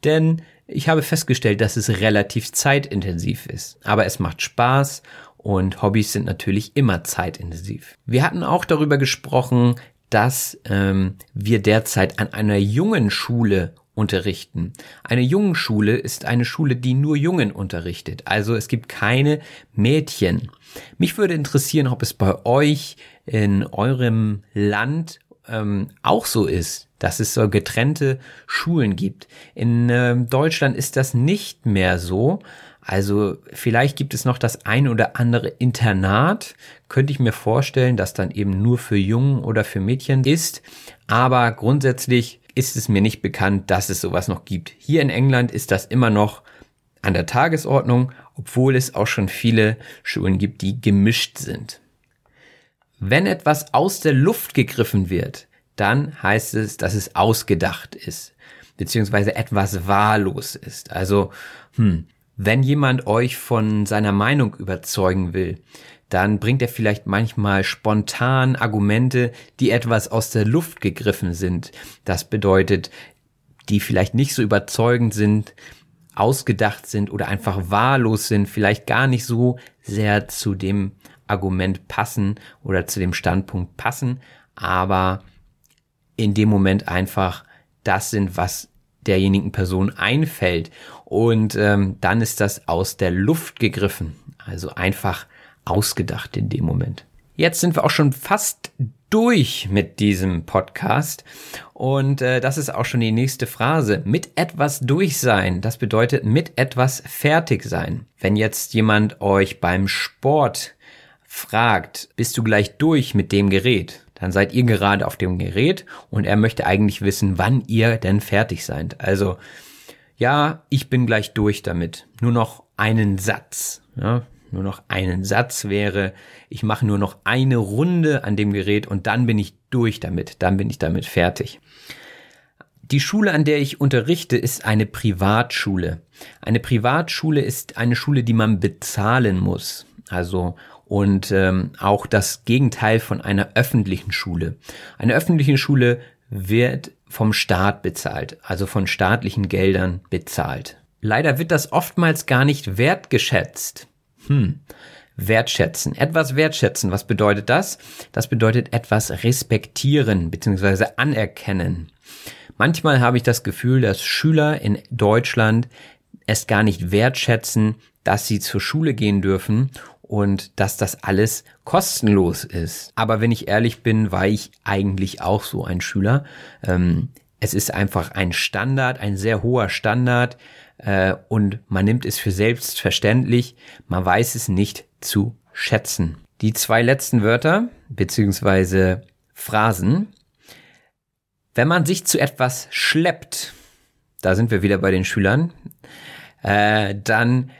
[0.03, 3.79] denn ich habe festgestellt, dass es relativ zeitintensiv ist.
[3.85, 5.03] Aber es macht Spaß
[5.43, 7.95] und Hobbys sind natürlich immer zeitintensiv.
[8.07, 9.76] Wir hatten auch darüber gesprochen,
[10.11, 14.72] dass ähm, wir derzeit an einer jungen Schule unterrichten.
[15.03, 18.22] Eine jungen Schule ist eine Schule, die nur Jungen unterrichtet.
[18.26, 19.41] Also es gibt keine
[19.72, 20.51] Mädchen.
[20.99, 27.20] Mich würde interessieren, ob es bei euch in eurem Land ähm, auch so ist, dass
[27.20, 29.28] es so getrennte Schulen gibt.
[29.55, 32.41] In ähm, Deutschland ist das nicht mehr so.
[32.81, 36.55] Also vielleicht gibt es noch das ein oder andere Internat,
[36.89, 40.62] könnte ich mir vorstellen, das dann eben nur für Jungen oder für Mädchen ist.
[41.07, 44.72] Aber grundsätzlich ist es mir nicht bekannt, dass es sowas noch gibt.
[44.78, 46.43] Hier in England ist das immer noch
[47.03, 51.81] an der Tagesordnung, obwohl es auch schon viele Schulen gibt, die gemischt sind.
[52.99, 58.35] Wenn etwas aus der Luft gegriffen wird, dann heißt es, dass es ausgedacht ist,
[58.76, 60.93] beziehungsweise etwas wahllos ist.
[60.93, 61.33] Also,
[61.76, 62.07] hm,
[62.43, 65.61] wenn jemand euch von seiner Meinung überzeugen will,
[66.09, 71.70] dann bringt er vielleicht manchmal spontan Argumente, die etwas aus der Luft gegriffen sind.
[72.07, 72.91] Das bedeutet,
[73.68, 75.55] die vielleicht nicht so überzeugend sind,
[76.14, 80.93] ausgedacht sind oder einfach wahllos sind, vielleicht gar nicht so sehr zu dem
[81.26, 84.20] Argument passen oder zu dem Standpunkt passen,
[84.55, 85.24] aber
[86.16, 87.45] in dem Moment einfach
[87.84, 88.70] das sind, was
[89.07, 90.70] derjenigen Person einfällt.
[91.11, 94.15] Und ähm, dann ist das aus der Luft gegriffen.
[94.39, 95.27] Also einfach
[95.65, 97.05] ausgedacht in dem Moment.
[97.35, 98.71] Jetzt sind wir auch schon fast
[99.11, 101.25] durch mit diesem Podcast
[101.75, 104.03] und äh, das ist auch schon die nächste Phrase.
[104.05, 108.07] Mit etwas durch sein, das bedeutet mit etwas fertig sein.
[108.21, 110.77] Wenn jetzt jemand euch beim Sport
[111.27, 114.07] fragt, bist du gleich durch mit dem Gerät?
[114.15, 118.21] Dann seid ihr gerade auf dem Gerät und er möchte eigentlich wissen, wann ihr denn
[118.21, 119.01] fertig seid.
[119.01, 119.39] Also,
[120.21, 122.07] ja, ich bin gleich durch damit.
[122.21, 123.83] Nur noch einen Satz.
[123.97, 126.12] Ja, nur noch einen Satz wäre,
[126.49, 130.43] ich mache nur noch eine Runde an dem Gerät und dann bin ich durch damit,
[130.43, 131.61] dann bin ich damit fertig.
[132.83, 136.03] Die Schule, an der ich unterrichte, ist eine Privatschule.
[136.41, 139.87] Eine Privatschule ist eine Schule, die man bezahlen muss.
[140.09, 144.57] Also und ähm, auch das Gegenteil von einer öffentlichen Schule.
[144.99, 146.01] Eine öffentliche Schule
[146.31, 150.79] wird vom Staat bezahlt, also von staatlichen Geldern bezahlt.
[151.01, 153.89] Leider wird das oftmals gar nicht wertgeschätzt.
[154.29, 154.61] Hm.
[155.17, 155.97] Wertschätzen.
[155.97, 156.93] Etwas wertschätzen.
[156.93, 157.79] Was bedeutet das?
[158.13, 160.87] Das bedeutet etwas respektieren bzw.
[160.97, 161.91] anerkennen.
[162.57, 165.69] Manchmal habe ich das Gefühl, dass Schüler in Deutschland
[166.27, 169.71] es gar nicht wertschätzen, dass sie zur Schule gehen dürfen
[170.11, 172.91] und dass das alles kostenlos ist.
[172.97, 176.25] Aber wenn ich ehrlich bin, war ich eigentlich auch so ein Schüler.
[176.65, 180.37] Ähm, es ist einfach ein Standard, ein sehr hoher Standard
[180.79, 183.55] äh, und man nimmt es für selbstverständlich,
[183.87, 186.17] man weiß es nicht zu schätzen.
[186.41, 189.03] Die zwei letzten Wörter beziehungsweise
[189.33, 190.09] Phrasen.
[191.55, 193.55] Wenn man sich zu etwas schleppt,
[194.23, 195.53] da sind wir wieder bei den Schülern,
[196.43, 197.53] äh, dann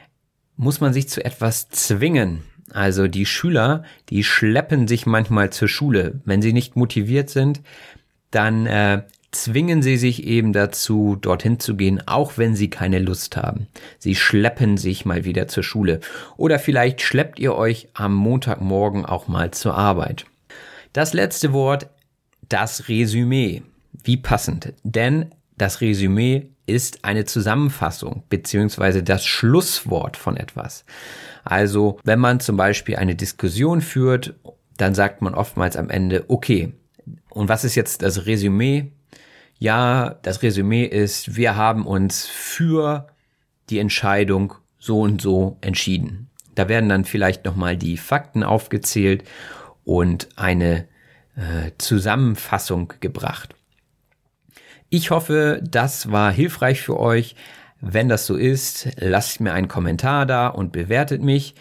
[0.61, 2.43] muss man sich zu etwas zwingen.
[2.71, 6.21] Also die Schüler, die schleppen sich manchmal zur Schule.
[6.23, 7.61] Wenn sie nicht motiviert sind,
[8.29, 9.01] dann äh,
[9.31, 13.67] zwingen sie sich eben dazu, dorthin zu gehen, auch wenn sie keine Lust haben.
[13.97, 15.99] Sie schleppen sich mal wieder zur Schule.
[16.37, 20.25] Oder vielleicht schleppt ihr euch am Montagmorgen auch mal zur Arbeit.
[20.93, 21.89] Das letzte Wort,
[22.49, 23.63] das Resümee.
[24.03, 24.73] Wie passend.
[24.83, 30.85] Denn das Resümee ist eine Zusammenfassung beziehungsweise das Schlusswort von etwas.
[31.43, 34.35] Also wenn man zum Beispiel eine Diskussion führt,
[34.77, 36.73] dann sagt man oftmals am Ende, okay,
[37.29, 38.91] und was ist jetzt das Resümee?
[39.61, 43.05] ja, das Resümee ist, wir haben uns für
[43.69, 46.31] die Entscheidung so und so entschieden.
[46.55, 49.23] Da werden dann vielleicht nochmal die Fakten aufgezählt
[49.85, 50.87] und eine
[51.35, 53.53] äh, Zusammenfassung gebracht.
[54.93, 57.37] Ich hoffe, das war hilfreich für euch.
[57.79, 61.55] Wenn das so ist, lasst mir einen Kommentar da und bewertet mich.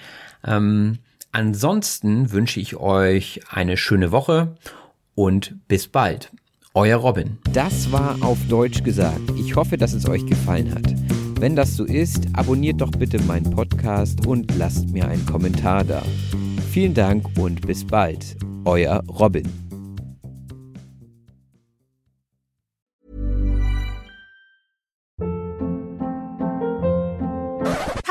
[0.45, 0.99] Ähm,
[1.31, 4.57] ansonsten wünsche ich euch eine schöne Woche
[5.15, 6.33] und bis bald.
[6.75, 7.39] Euer Robin.
[7.53, 9.31] Das war auf Deutsch gesagt.
[9.39, 10.93] Ich hoffe, dass es euch gefallen hat.
[11.41, 16.03] Wenn das so ist, abonniert doch bitte meinen Podcast und lasst mir einen Kommentar da.
[16.73, 18.37] Vielen Dank und bis bald.
[18.65, 19.70] Euer Robin.